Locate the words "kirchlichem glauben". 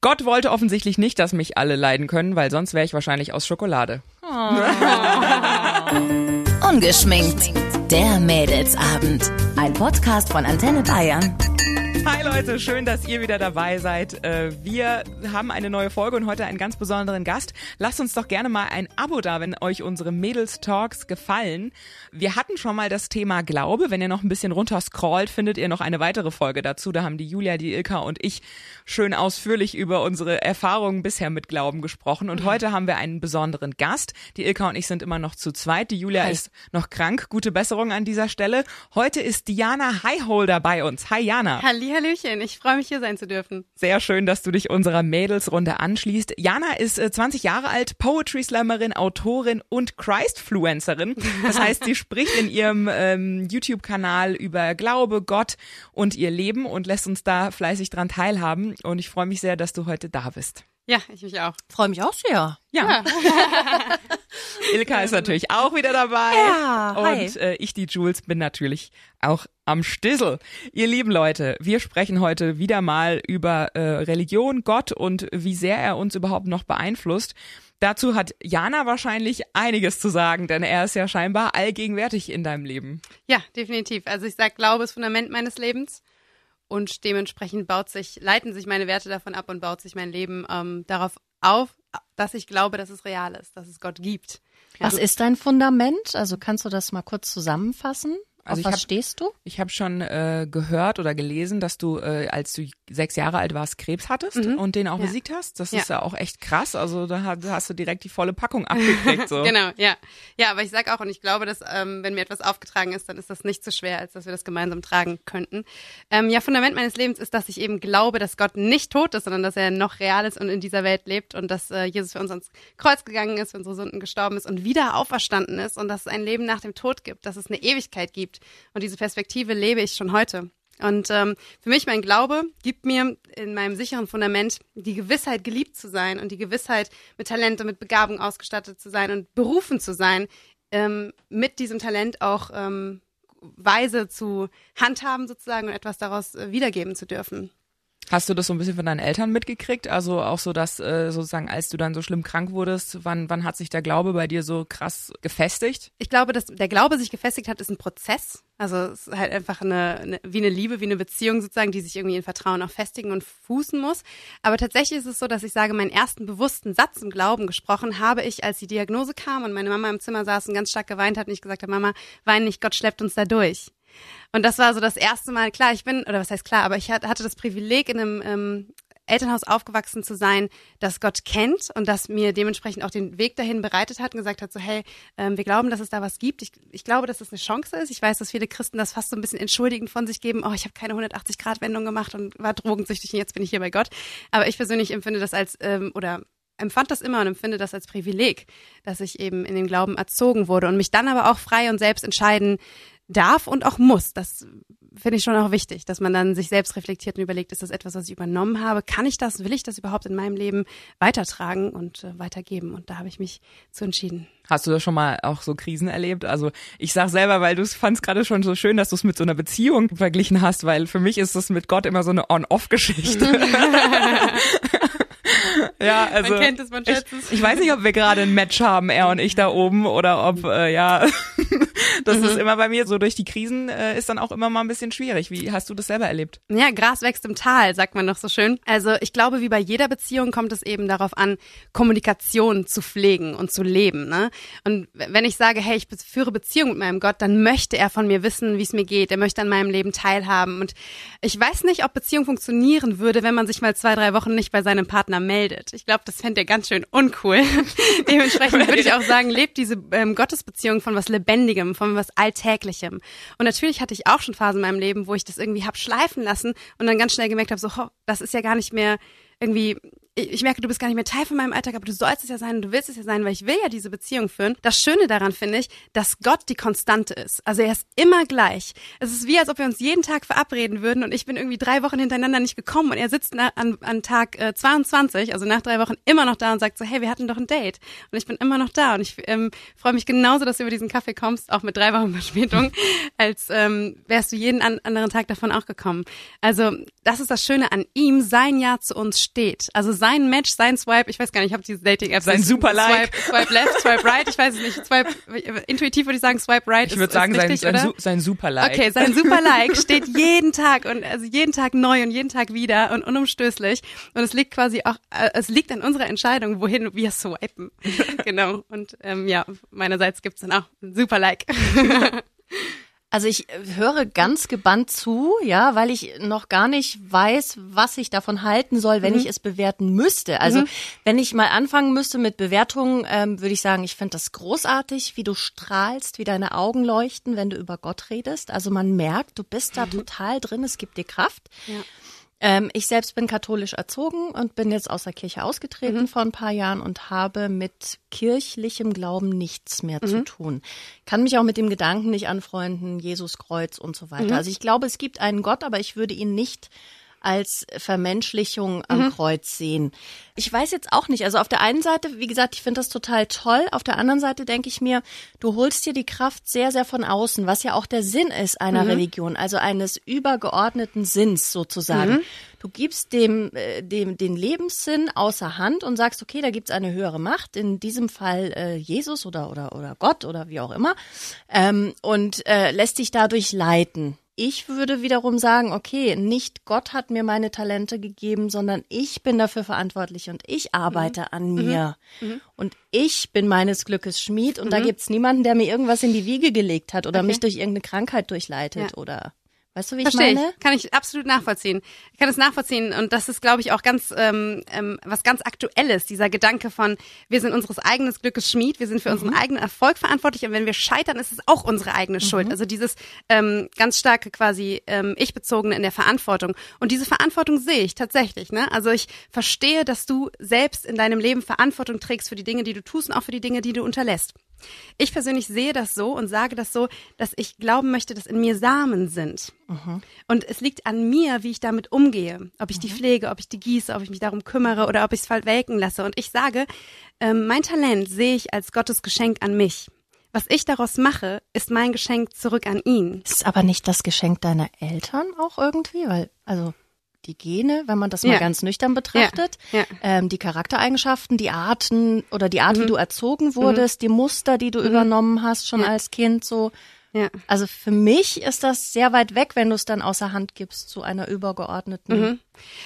348.10-349.30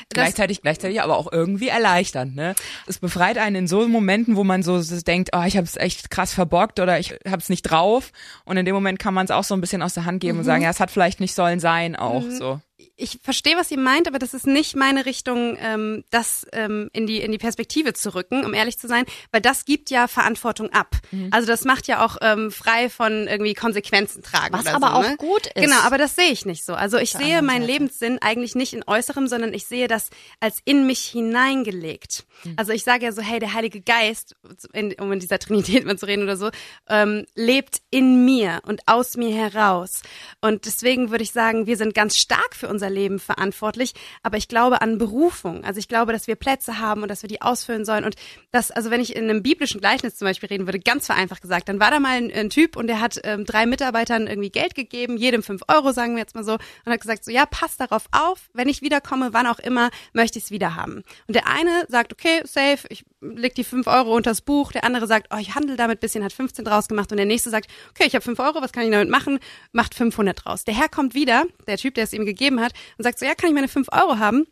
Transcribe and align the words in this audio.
Gleichzeitig, 0.09 0.63
gleichzeitig 0.63 1.03
aber 1.03 1.17
auch 1.17 1.31
irgendwie 1.31 1.69
erleichternd, 1.69 2.35
ne? 2.35 2.55
Es 2.87 2.99
befreit 2.99 3.39
einen 3.39 3.57
in 3.57 3.67
so 3.69 3.87
Momenten, 3.89 4.37
wo 4.37 4.45
man 4.45 4.63
so 4.63 4.81
denkt, 4.83 5.31
oh, 5.35 5.43
ich 5.47 5.57
habe 5.57 5.67
es 5.67 5.77
echt 5.77 6.11
krass 6.11 6.33
verbockt 6.33 6.81
oder 6.81 6.99
ich 6.99 7.19
habe 7.27 7.39
es 7.39 7.49
nicht 7.49 7.63
drauf. 7.63 8.13
Und 8.45 8.57
in 8.57 8.65
dem 8.65 8.75
Moment 8.75 8.99
kann 8.99 9.15
man 9.15 9.25
es 9.25 9.31
auch 9.31 9.45
so 9.45 9.55
ein 9.55 9.61
bisschen 9.61 9.83
aus 9.83 9.95
der 9.95 10.05
Hand 10.05 10.21
geben 10.21 10.39
und 10.39 10.45
sagen, 10.45 10.63
ja, 10.63 10.71
es 10.71 10.81
hat 10.81 10.91
vielleicht 10.91 11.21
nicht 11.21 11.35
sollen 11.35 11.61
sein, 11.61 11.97
auch 11.97 12.23
so. 12.31 12.61
ich 12.97 13.19
verstehe, 13.23 13.57
was 13.57 13.71
ihr 13.71 13.79
meint, 13.79 14.09
aber 14.09 14.19
das 14.19 14.35
ist 14.35 14.47
nicht 14.47 14.77
meine 14.77 15.07
Richtung, 15.07 15.57
ähm, 15.61 16.05
das 16.11 16.47
ähm, 16.53 16.91
in 16.93 17.07
die 17.07 17.21
in 17.21 17.33
die 17.33 17.39
Perspektive 17.39 17.93
zu 17.93 18.15
rücken, 18.15 18.45
um 18.45 18.55
ehrlich 18.55 18.79
zu 18.79 18.89
sein, 18.89 19.05
weil 19.31 19.41
das 19.41 19.65
gibt 19.65 19.91
ja 19.91 20.09
Verantwortung 20.09 20.71
ab. 20.73 20.97
Also 21.31 21.47
das 21.47 21.65
macht 21.65 21.89
ja 21.89 22.05
auch 22.05 22.17
ähm, 22.23 22.51
frei 22.51 22.89
von 22.89 23.29
irgendwie 23.29 23.55
Konsequenzen 23.55 24.23
tragen. 24.23 24.55
Was 24.55 24.63
oder 24.63 24.77
aber 24.77 24.89
so, 24.89 24.95
auch 24.95 25.03
ne? 25.03 25.17
gut 25.17 25.47
ist. 25.47 25.63
Genau, 25.63 25.79
aber 25.85 25.99
das 25.99 26.15
sehe 26.17 26.31
ich 26.31 26.47
nicht 26.47 26.65
so. 26.65 26.75
Also 26.75 26.97
ich 26.97 27.13
sehe 27.13 27.43
meinen 27.43 27.63
Seite. 27.63 27.73
Lebenssinn 27.73 28.19
eigentlich 28.21 28.55
nicht 28.55 28.73
in 28.73 28.83
Äußerem, 28.87 29.27
sondern 29.29 29.53
ich 29.53 29.62
sehe 29.67 29.89
das 29.89 30.11
als 30.41 30.59
in 30.65 30.87
mich 30.87 31.01
hineingelegt. 31.01 32.25
Hm. 32.43 32.55
Also 32.57 32.73
ich 32.73 32.85
sage 32.85 33.05
ja 33.05 33.13
so, 33.13 33.23
hey, 33.23 33.39
der 33.39 33.55
Heilige 33.55 33.81
Geist, 33.81 34.37
in, 34.73 34.93
um 34.95 35.13
in 35.13 35.21
dieser 35.21 35.39
Trinität 35.41 35.85
mal 35.85 35.99
zu 35.99 36.07
reden 36.07 36.23
oder 36.23 36.37
so, 36.37 36.51
ähm, 36.89 37.27
lebt 37.35 37.83
in 37.91 38.25
mir 38.25 38.61
und 38.67 38.83
aus 38.87 39.17
mir 39.17 39.35
heraus. 39.35 40.03
Und 40.41 40.67
deswegen 40.67 41.11
würde 41.11 41.25
ich 41.25 41.33
sagen, 41.33 41.67
wir 41.67 41.77
sind 41.77 41.95
ganz 41.95 42.17
stark 42.17 42.55
für 42.55 42.69
unser 42.69 42.91
Leben 42.91 43.19
verantwortlich, 43.19 43.93
aber 44.23 44.37
ich 44.37 44.49
glaube 44.49 44.81
an 44.81 44.99
Berufung. 44.99 45.65
Also 45.65 45.79
ich 45.79 45.89
glaube, 45.89 46.13
dass 46.13 46.27
wir 46.27 46.37
Plätze 46.37 46.79
haben 46.79 47.03
und 47.03 47.09
dass 47.09 47.23
wir 47.23 47.29
die 47.29 47.43
ausfüllen 47.43 47.85
sollen. 47.85 48.05
Und 48.05 48.17
das, 48.51 48.71
also 48.71 48.91
wenn 48.91 49.01
ich 49.01 49.15
in 49.17 49.25
einem 49.25 49.43
biblischen 49.43 49.81
Gleichnis 49.81 50.17
zum 50.17 50.27
Beispiel 50.27 50.49
reden 50.49 50.67
würde, 50.67 50.81
ganz 50.81 51.07
vereinfacht 51.07 51.43
gesagt, 51.43 51.69
dann 51.69 51.81
war 51.81 51.91
da 51.91 52.01
mal 52.01 52.17
ein, 52.17 52.33
ein 52.33 52.51
Typ 52.51 52.77
und 52.77 52.87
der 52.87 53.01
hat 53.01 53.21
ähm, 53.25 53.45
drei 53.45 53.67
Mitarbeitern 53.67 54.27
irgendwie 54.27 54.51
Geld 54.51 54.75
gegeben, 54.75 55.17
jedem 55.17 55.43
fünf 55.43 55.63
Euro, 55.69 55.93
sagen 55.93 56.15
wir 56.15 56.21
jetzt 56.21 56.35
mal 56.35 56.45
so, 56.45 56.55
und 56.55 56.93
hat 56.93 57.01
gesagt, 57.01 57.25
so 57.25 57.31
ja, 57.31 57.47
passt 57.47 57.81
darauf 57.81 58.07
auf, 58.13 58.51
wenn 58.53 58.69
ich 58.69 58.83
wiederkomme, 58.83 59.33
wann 59.33 59.47
auch 59.47 59.52
immer, 59.59 59.91
möchte 60.13 60.39
ich 60.39 60.47
es 60.47 60.51
wieder 60.51 60.77
haben. 60.77 61.03
Und 61.27 61.35
der 61.35 61.47
eine 61.47 61.87
sagt, 61.89 62.13
okay, 62.13 62.43
safe, 62.45 62.87
ich 62.89 63.05
leg 63.21 63.55
die 63.55 63.65
fünf 63.65 63.87
Euro 63.87 64.15
unters 64.15 64.41
Buch, 64.41 64.73
der 64.73 64.85
andere 64.85 65.07
sagt, 65.07 65.29
oh, 65.33 65.39
ich 65.39 65.55
handle 65.55 65.77
damit 65.77 66.01
bisschen, 66.01 66.25
hat 66.25 66.33
15 66.33 66.65
draus 66.65 66.89
gemacht 66.89 67.11
und 67.11 67.17
der 67.17 67.27
nächste 67.27 67.51
sagt, 67.51 67.71
okay, 67.91 68.05
ich 68.07 68.15
habe 68.15 68.25
fünf 68.25 68.39
Euro, 68.39 68.61
was 68.61 68.73
kann 68.73 68.85
ich 68.85 68.91
damit 68.91 69.11
machen? 69.11 69.39
Macht 69.73 69.95
500 69.95 70.45
draus. 70.45 70.65
Der 70.65 70.75
Herr 70.75 70.89
kommt 70.89 71.15
wieder, 71.15 71.45
der 71.67 71.77
Typ, 71.77 71.95
der 71.95 72.05
es 72.05 72.13
ihm 72.13 72.27
gegeben 72.27 72.61
hat, 72.61 72.73
und 72.99 73.05
sagt 73.05 73.19
so, 73.19 73.27
ja, 73.27 73.35
kann 73.35 73.49
ich 73.49 73.55
meine 73.55 73.69
fünf 73.69 73.89
Euro 73.93 74.19
haben? 74.19 74.47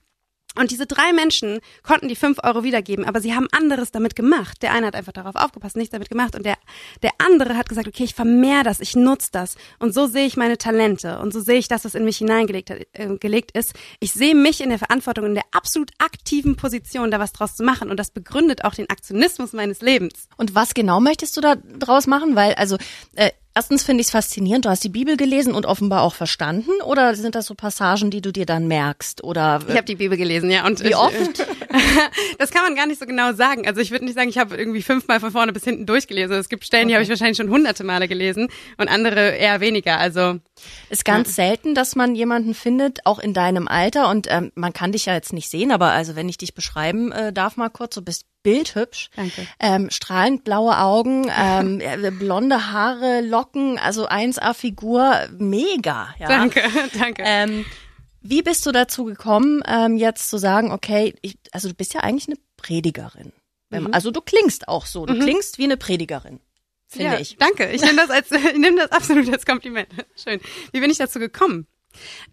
Und 0.56 0.72
diese 0.72 0.86
drei 0.86 1.12
Menschen 1.12 1.60
konnten 1.82 2.08
die 2.08 2.16
fünf 2.16 2.38
Euro 2.42 2.64
wiedergeben, 2.64 3.04
aber 3.04 3.20
sie 3.20 3.34
haben 3.34 3.46
anderes 3.52 3.92
damit 3.92 4.16
gemacht. 4.16 4.62
Der 4.62 4.72
eine 4.72 4.88
hat 4.88 4.96
einfach 4.96 5.12
darauf 5.12 5.36
aufgepasst, 5.36 5.76
nichts 5.76 5.92
damit 5.92 6.10
gemacht. 6.10 6.34
Und 6.34 6.44
der, 6.44 6.56
der 7.02 7.12
andere 7.18 7.56
hat 7.56 7.68
gesagt, 7.68 7.86
okay, 7.86 8.04
ich 8.04 8.14
vermehr 8.14 8.64
das, 8.64 8.80
ich 8.80 8.96
nutze 8.96 9.28
das. 9.32 9.56
Und 9.78 9.94
so 9.94 10.06
sehe 10.06 10.26
ich 10.26 10.36
meine 10.36 10.58
Talente. 10.58 11.20
Und 11.20 11.32
so 11.32 11.40
sehe 11.40 11.58
ich 11.58 11.68
das, 11.68 11.84
was 11.84 11.94
in 11.94 12.04
mich 12.04 12.18
hineingelegt 12.18 12.70
hat, 12.70 12.78
äh, 12.92 13.16
gelegt 13.18 13.56
ist. 13.56 13.74
Ich 14.00 14.12
sehe 14.12 14.34
mich 14.34 14.60
in 14.60 14.70
der 14.70 14.78
Verantwortung, 14.78 15.26
in 15.26 15.34
der 15.34 15.44
absolut 15.52 15.92
aktiven 15.98 16.56
Position, 16.56 17.10
da 17.10 17.20
was 17.20 17.32
draus 17.32 17.54
zu 17.54 17.62
machen. 17.62 17.88
Und 17.88 17.98
das 17.98 18.10
begründet 18.10 18.64
auch 18.64 18.74
den 18.74 18.90
Aktionismus 18.90 19.52
meines 19.52 19.80
Lebens. 19.80 20.28
Und 20.36 20.54
was 20.56 20.74
genau 20.74 21.00
möchtest 21.00 21.36
du 21.36 21.40
da 21.40 21.54
draus 21.54 22.08
machen? 22.08 22.34
Weil, 22.34 22.54
also, 22.54 22.76
äh, 23.14 23.30
Erstens 23.52 23.82
finde 23.82 24.00
ich 24.02 24.06
es 24.06 24.10
faszinierend, 24.12 24.64
du 24.64 24.68
hast 24.68 24.84
die 24.84 24.88
Bibel 24.88 25.16
gelesen 25.16 25.54
und 25.54 25.66
offenbar 25.66 26.02
auch 26.02 26.14
verstanden 26.14 26.70
oder 26.84 27.14
sind 27.16 27.34
das 27.34 27.46
so 27.46 27.54
Passagen, 27.54 28.10
die 28.10 28.20
du 28.20 28.32
dir 28.32 28.46
dann 28.46 28.68
merkst 28.68 29.24
oder 29.24 29.60
Ich 29.66 29.74
habe 29.74 29.84
die 29.84 29.96
Bibel 29.96 30.16
gelesen, 30.16 30.50
ja. 30.52 30.64
Und 30.64 30.84
wie 30.84 30.90
ich, 30.90 30.96
oft? 30.96 31.46
das 32.38 32.52
kann 32.52 32.62
man 32.62 32.76
gar 32.76 32.86
nicht 32.86 33.00
so 33.00 33.06
genau 33.06 33.32
sagen. 33.32 33.66
Also 33.66 33.80
ich 33.80 33.90
würde 33.90 34.04
nicht 34.04 34.14
sagen, 34.14 34.28
ich 34.28 34.38
habe 34.38 34.56
irgendwie 34.56 34.82
fünfmal 34.82 35.18
von 35.18 35.32
vorne 35.32 35.52
bis 35.52 35.64
hinten 35.64 35.84
durchgelesen. 35.84 36.36
Es 36.36 36.48
gibt 36.48 36.64
Stellen, 36.64 36.86
die 36.86 36.94
habe 36.94 37.02
ich 37.02 37.08
wahrscheinlich 37.08 37.38
schon 37.38 37.50
hunderte 37.50 37.82
Male 37.82 38.06
gelesen 38.06 38.48
und 38.78 38.88
andere 38.88 39.30
eher 39.30 39.60
weniger. 39.60 39.98
Also 39.98 40.38
Ist 40.88 41.04
ganz 41.04 41.34
selten, 41.34 41.74
dass 41.74 41.96
man 41.96 42.14
jemanden 42.14 42.54
findet, 42.54 43.06
auch 43.06 43.18
in 43.18 43.34
deinem 43.34 43.68
Alter 43.68 44.08
und 44.10 44.26
ähm, 44.30 44.52
man 44.54 44.72
kann 44.72 44.92
dich 44.92 45.06
ja 45.06 45.14
jetzt 45.14 45.32
nicht 45.32 45.48
sehen, 45.50 45.72
aber 45.72 45.90
also 45.92 46.16
wenn 46.16 46.28
ich 46.28 46.38
dich 46.38 46.54
beschreiben 46.54 47.12
äh, 47.12 47.32
darf 47.32 47.56
mal 47.56 47.68
kurz, 47.70 47.94
du 47.94 48.02
bist 48.02 48.26
bildhübsch, 48.42 49.10
Danke. 49.16 49.46
ähm, 49.60 49.90
strahlend 49.90 50.44
blaue 50.44 50.78
Augen, 50.78 51.30
ähm, 51.38 51.80
äh, 52.04 52.10
blonde 52.10 52.72
Haare, 52.72 53.20
Locken, 53.20 53.78
also 53.78 54.08
1A 54.08 54.54
Figur, 54.54 55.28
mega. 55.38 56.14
Ja. 56.18 56.28
danke, 56.28 56.62
danke. 56.98 57.22
Ähm, 57.24 57.64
wie 58.22 58.42
bist 58.42 58.64
du 58.66 58.72
dazu 58.72 59.04
gekommen, 59.04 59.62
ähm, 59.66 59.96
jetzt 59.96 60.28
zu 60.30 60.38
sagen, 60.38 60.72
okay, 60.72 61.14
ich, 61.22 61.38
also 61.52 61.68
du 61.68 61.74
bist 61.74 61.94
ja 61.94 62.00
eigentlich 62.00 62.28
eine 62.28 62.36
Predigerin. 62.56 63.32
Man- 63.70 63.92
Also 63.94 64.10
du 64.10 64.20
klingst 64.20 64.68
auch 64.68 64.84
so, 64.86 65.06
du 65.06 65.18
klingst 65.18 65.58
wie 65.58 65.64
eine 65.64 65.76
Predigerin, 65.76 66.40
finde 66.90 67.14
ja, 67.14 67.20
ich. 67.20 67.36
Danke. 67.38 67.70
Ich 67.70 67.82
nehme 67.82 67.96
das 67.96 68.10
als 68.10 68.30
ich 68.32 68.58
nehme 68.58 68.76
das 68.76 68.92
absolut 68.92 69.32
als 69.32 69.46
Kompliment. 69.46 69.88
Schön. 70.22 70.40
Wie 70.72 70.80
bin 70.80 70.90
ich 70.90 70.98
dazu 70.98 71.18
gekommen? 71.18 71.66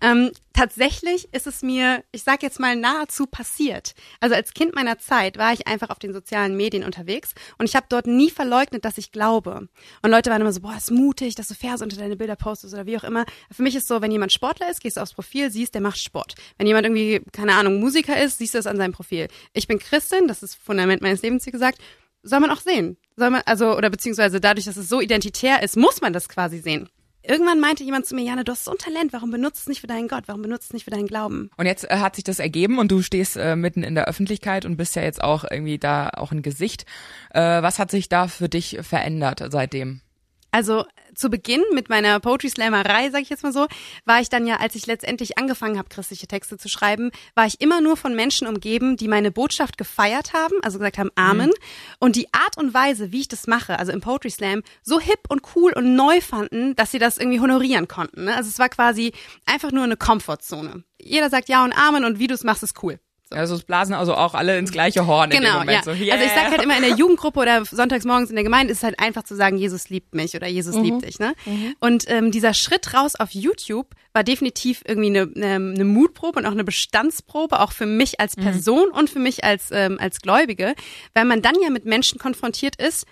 Ähm, 0.01 0.31
tatsächlich 0.53 1.33
ist 1.33 1.47
es 1.47 1.63
mir, 1.63 2.03
ich 2.11 2.21
sag 2.21 2.43
jetzt 2.43 2.59
mal 2.59 2.75
nahezu 2.75 3.25
passiert. 3.25 3.95
Also 4.19 4.35
als 4.35 4.53
Kind 4.53 4.75
meiner 4.75 4.99
Zeit 4.99 5.37
war 5.39 5.51
ich 5.51 5.65
einfach 5.65 5.89
auf 5.89 5.97
den 5.97 6.13
sozialen 6.13 6.55
Medien 6.55 6.83
unterwegs 6.83 7.33
und 7.57 7.65
ich 7.65 7.75
habe 7.75 7.87
dort 7.89 8.05
nie 8.05 8.29
verleugnet, 8.29 8.85
dass 8.85 8.99
ich 8.99 9.11
glaube. 9.11 9.67
Und 10.03 10.11
Leute 10.11 10.29
waren 10.29 10.41
immer 10.41 10.53
so, 10.53 10.61
boah, 10.61 10.75
ist 10.77 10.91
mutig, 10.91 11.33
dass 11.33 11.47
du 11.47 11.55
Verse 11.55 11.83
unter 11.83 11.97
deine 11.97 12.15
Bilder 12.15 12.35
postest 12.35 12.75
oder 12.75 12.85
wie 12.85 12.97
auch 12.97 13.03
immer. 13.03 13.25
Für 13.51 13.63
mich 13.63 13.75
ist 13.75 13.87
so, 13.87 13.99
wenn 14.01 14.11
jemand 14.11 14.31
Sportler 14.31 14.69
ist, 14.69 14.81
gehst 14.81 14.97
du 14.97 15.01
aufs 15.01 15.13
Profil, 15.13 15.49
siehst, 15.49 15.73
der 15.73 15.81
macht 15.81 15.97
Sport. 15.97 16.35
Wenn 16.59 16.67
jemand 16.67 16.85
irgendwie 16.85 17.21
keine 17.31 17.55
Ahnung 17.55 17.79
Musiker 17.79 18.21
ist, 18.21 18.37
siehst 18.37 18.53
du 18.53 18.59
es 18.59 18.67
an 18.67 18.77
seinem 18.77 18.93
Profil. 18.93 19.27
Ich 19.53 19.67
bin 19.67 19.79
Christin, 19.79 20.27
das 20.27 20.43
ist 20.43 20.55
Fundament 20.55 21.01
meines 21.01 21.23
Lebens, 21.23 21.47
wie 21.47 21.51
gesagt 21.51 21.79
soll 22.27 22.39
man 22.39 22.51
auch 22.51 22.61
sehen. 22.61 22.97
Soll 23.15 23.29
man, 23.29 23.41
also, 23.45 23.75
oder 23.75 23.89
beziehungsweise 23.89 24.39
dadurch, 24.39 24.65
dass 24.65 24.77
es 24.77 24.89
so 24.89 25.01
identitär 25.01 25.63
ist, 25.63 25.77
muss 25.77 26.01
man 26.01 26.13
das 26.13 26.29
quasi 26.29 26.59
sehen. 26.59 26.89
Irgendwann 27.23 27.59
meinte 27.59 27.83
jemand 27.83 28.05
zu 28.05 28.15
mir, 28.15 28.23
Jana, 28.23 28.43
du 28.43 28.53
hast 28.53 28.63
so 28.63 28.71
ein 28.71 28.77
Talent, 28.77 29.11
warum 29.11 29.31
benutzt 29.31 29.61
es 29.61 29.67
nicht 29.67 29.81
für 29.81 29.87
deinen 29.87 30.07
Gott? 30.07 30.23
Warum 30.27 30.41
benutzt 30.41 30.67
es 30.67 30.73
nicht 30.73 30.85
für 30.85 30.91
deinen 30.91 31.07
Glauben? 31.07 31.49
Und 31.57 31.65
jetzt 31.65 31.83
äh, 31.89 31.97
hat 31.97 32.15
sich 32.15 32.23
das 32.23 32.39
ergeben 32.39 32.79
und 32.79 32.89
du 32.89 33.01
stehst 33.01 33.35
äh, 33.35 33.57
mitten 33.57 33.83
in 33.83 33.95
der 33.95 34.07
Öffentlichkeit 34.07 34.63
und 34.63 34.77
bist 34.77 34.95
ja 34.95 35.01
jetzt 35.01 35.21
auch 35.21 35.43
irgendwie 35.49 35.77
da 35.77 36.09
auch 36.09 36.31
ein 36.31 36.41
Gesicht. 36.41 36.85
Äh, 37.31 37.61
was 37.61 37.79
hat 37.79 37.91
sich 37.91 38.07
da 38.07 38.29
für 38.29 38.47
dich 38.47 38.79
verändert 38.81 39.43
seitdem? 39.49 39.99
Also 40.51 40.85
zu 41.13 41.29
Beginn 41.29 41.63
mit 41.73 41.89
meiner 41.89 42.19
Poetry 42.19 42.49
Slammerei, 42.49 43.09
sage 43.09 43.23
ich 43.23 43.29
jetzt 43.29 43.43
mal 43.43 43.53
so, 43.53 43.67
war 44.05 44.21
ich 44.21 44.29
dann 44.29 44.45
ja, 44.45 44.57
als 44.57 44.75
ich 44.75 44.85
letztendlich 44.85 45.37
angefangen 45.37 45.77
habe, 45.77 45.89
christliche 45.89 46.27
Texte 46.27 46.57
zu 46.57 46.69
schreiben, 46.69 47.11
war 47.35 47.45
ich 47.45 47.59
immer 47.59 47.81
nur 47.81 47.97
von 47.97 48.15
Menschen 48.15 48.47
umgeben, 48.47 48.97
die 48.97 49.07
meine 49.07 49.31
Botschaft 49.31 49.77
gefeiert 49.77 50.33
haben, 50.33 50.55
also 50.61 50.77
gesagt 50.77 50.97
haben 50.97 51.11
Amen. 51.15 51.51
Und 51.99 52.15
die 52.15 52.31
Art 52.33 52.57
und 52.57 52.73
Weise, 52.73 53.11
wie 53.11 53.21
ich 53.21 53.27
das 53.27 53.47
mache, 53.47 53.79
also 53.79 53.91
im 53.91 54.01
Poetry 54.01 54.29
Slam, 54.29 54.61
so 54.83 54.99
hip 54.99 55.19
und 55.29 55.41
cool 55.55 55.73
und 55.73 55.95
neu 55.95 56.21
fanden, 56.21 56.75
dass 56.75 56.91
sie 56.91 56.99
das 56.99 57.17
irgendwie 57.17 57.39
honorieren 57.39 57.87
konnten. 57.87 58.25
Ne? 58.25 58.35
Also 58.35 58.49
es 58.49 58.59
war 58.59 58.69
quasi 58.69 59.13
einfach 59.45 59.71
nur 59.71 59.83
eine 59.83 59.97
Komfortzone. 59.97 60.83
Jeder 60.99 61.29
sagt 61.29 61.49
Ja 61.49 61.63
und 61.63 61.73
Amen 61.73 62.05
und 62.05 62.19
wie 62.19 62.27
du 62.27 62.33
es 62.33 62.43
machst, 62.43 62.63
ist 62.63 62.81
cool. 62.83 62.99
Also 63.29 63.55
es 63.55 63.63
blasen 63.63 63.93
also 63.93 64.15
auch 64.15 64.33
alle 64.33 64.57
ins 64.57 64.71
gleiche 64.71 65.05
Horn 65.05 65.31
in 65.31 65.37
dem 65.37 65.43
Genau, 65.43 65.59
Moment. 65.59 65.71
ja. 65.71 65.83
So, 65.83 65.91
yeah. 65.91 66.15
Also 66.15 66.25
ich 66.25 66.31
sag 66.31 66.49
halt 66.51 66.61
immer 66.61 66.75
in 66.77 66.83
der 66.83 66.95
Jugendgruppe 66.95 67.39
oder 67.39 67.65
sonntags 67.65 68.05
morgens 68.05 68.29
in 68.29 68.35
der 68.35 68.43
Gemeinde 68.43 68.71
ist 68.71 68.79
es 68.79 68.83
halt 68.83 68.99
einfach 68.99 69.23
zu 69.23 69.35
sagen, 69.35 69.57
Jesus 69.57 69.89
liebt 69.89 70.15
mich 70.15 70.35
oder 70.35 70.47
Jesus 70.47 70.75
liebt 70.75 71.05
dich. 71.05 71.19
Ne? 71.19 71.33
Und 71.79 72.05
ähm, 72.07 72.31
dieser 72.31 72.53
Schritt 72.53 72.93
raus 72.93 73.15
auf 73.15 73.31
YouTube 73.31 73.87
war 74.13 74.23
definitiv 74.23 74.81
irgendwie 74.87 75.09
eine, 75.09 75.31
eine, 75.35 75.55
eine 75.73 75.85
Mutprobe 75.85 76.39
und 76.39 76.45
auch 76.45 76.51
eine 76.51 76.63
Bestandsprobe, 76.63 77.59
auch 77.59 77.71
für 77.71 77.85
mich 77.85 78.19
als 78.19 78.35
Person 78.35 78.89
und 78.89 79.09
für 79.09 79.19
mich 79.19 79.43
als, 79.43 79.69
ähm, 79.71 79.97
als 79.99 80.21
Gläubige, 80.21 80.73
weil 81.13 81.25
man 81.25 81.41
dann 81.41 81.55
ja 81.61 81.69
mit 81.69 81.85
Menschen 81.85 82.19
konfrontiert 82.19 82.77
ist, 82.77 83.05